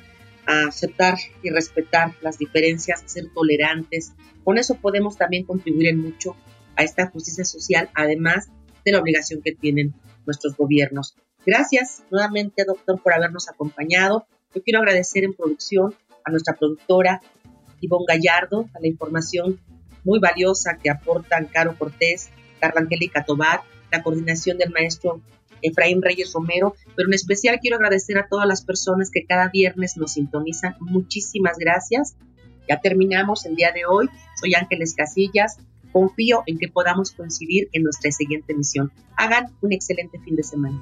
a 0.46 0.68
aceptar 0.68 1.18
y 1.44 1.50
respetar 1.50 2.14
las 2.22 2.38
diferencias, 2.38 3.04
a 3.04 3.08
ser 3.08 3.26
tolerantes. 3.34 4.14
Con 4.46 4.58
eso 4.58 4.76
podemos 4.76 5.18
también 5.18 5.44
contribuir 5.44 5.90
en 5.90 6.00
mucho 6.00 6.38
a 6.78 6.84
esta 6.84 7.08
justicia 7.08 7.44
social, 7.44 7.90
además 7.94 8.48
de 8.86 8.94
la 8.94 9.00
obligación 9.00 9.42
que 9.42 9.52
tienen 9.52 9.94
nuestros 10.26 10.56
gobiernos. 10.56 11.18
Gracias 11.46 12.04
nuevamente, 12.12 12.64
doctor, 12.66 13.02
por 13.04 13.14
habernos 13.14 13.50
acompañado. 13.50 14.26
Yo 14.56 14.64
quiero 14.64 14.80
agradecer 14.80 15.26
en 15.26 15.34
producción 15.34 15.96
a 16.24 16.32
nuestra 16.32 16.56
productora 16.56 17.22
Ivonne 17.82 18.06
Gallardo, 18.08 18.70
a 18.74 18.80
la 18.80 18.88
información 18.88 19.60
muy 20.04 20.20
valiosa 20.20 20.78
que 20.78 20.90
aportan 20.90 21.46
Caro 21.46 21.78
Cortés, 21.78 22.30
Carla 22.60 22.82
Angélica 22.82 23.26
Tobar, 23.26 23.62
la 23.92 24.04
coordinación 24.04 24.58
del 24.58 24.72
maestro 24.72 25.22
Efraín 25.62 26.02
Reyes 26.02 26.34
Romero, 26.34 26.76
pero 26.96 27.08
en 27.08 27.14
especial 27.14 27.60
quiero 27.60 27.78
agradecer 27.78 28.18
a 28.18 28.28
todas 28.28 28.48
las 28.48 28.64
personas 28.64 29.10
que 29.12 29.26
cada 29.26 29.50
viernes 29.50 29.98
nos 29.98 30.14
sintonizan. 30.14 30.76
Muchísimas 30.80 31.58
gracias. 31.58 32.16
Ya 32.70 32.80
terminamos 32.80 33.46
el 33.46 33.56
día 33.56 33.72
de 33.72 33.86
hoy. 33.86 34.10
Soy 34.40 34.54
Ángeles 34.56 34.94
Casillas. 34.96 35.58
Confío 35.92 36.44
en 36.46 36.58
que 36.58 36.68
podamos 36.68 37.12
coincidir 37.12 37.70
en 37.72 37.84
nuestra 37.84 38.12
siguiente 38.12 38.54
emisión. 38.54 38.92
Hagan 39.16 39.48
un 39.62 39.74
excelente 39.74 40.20
fin 40.20 40.36
de 40.36 40.44
semana. 40.44 40.82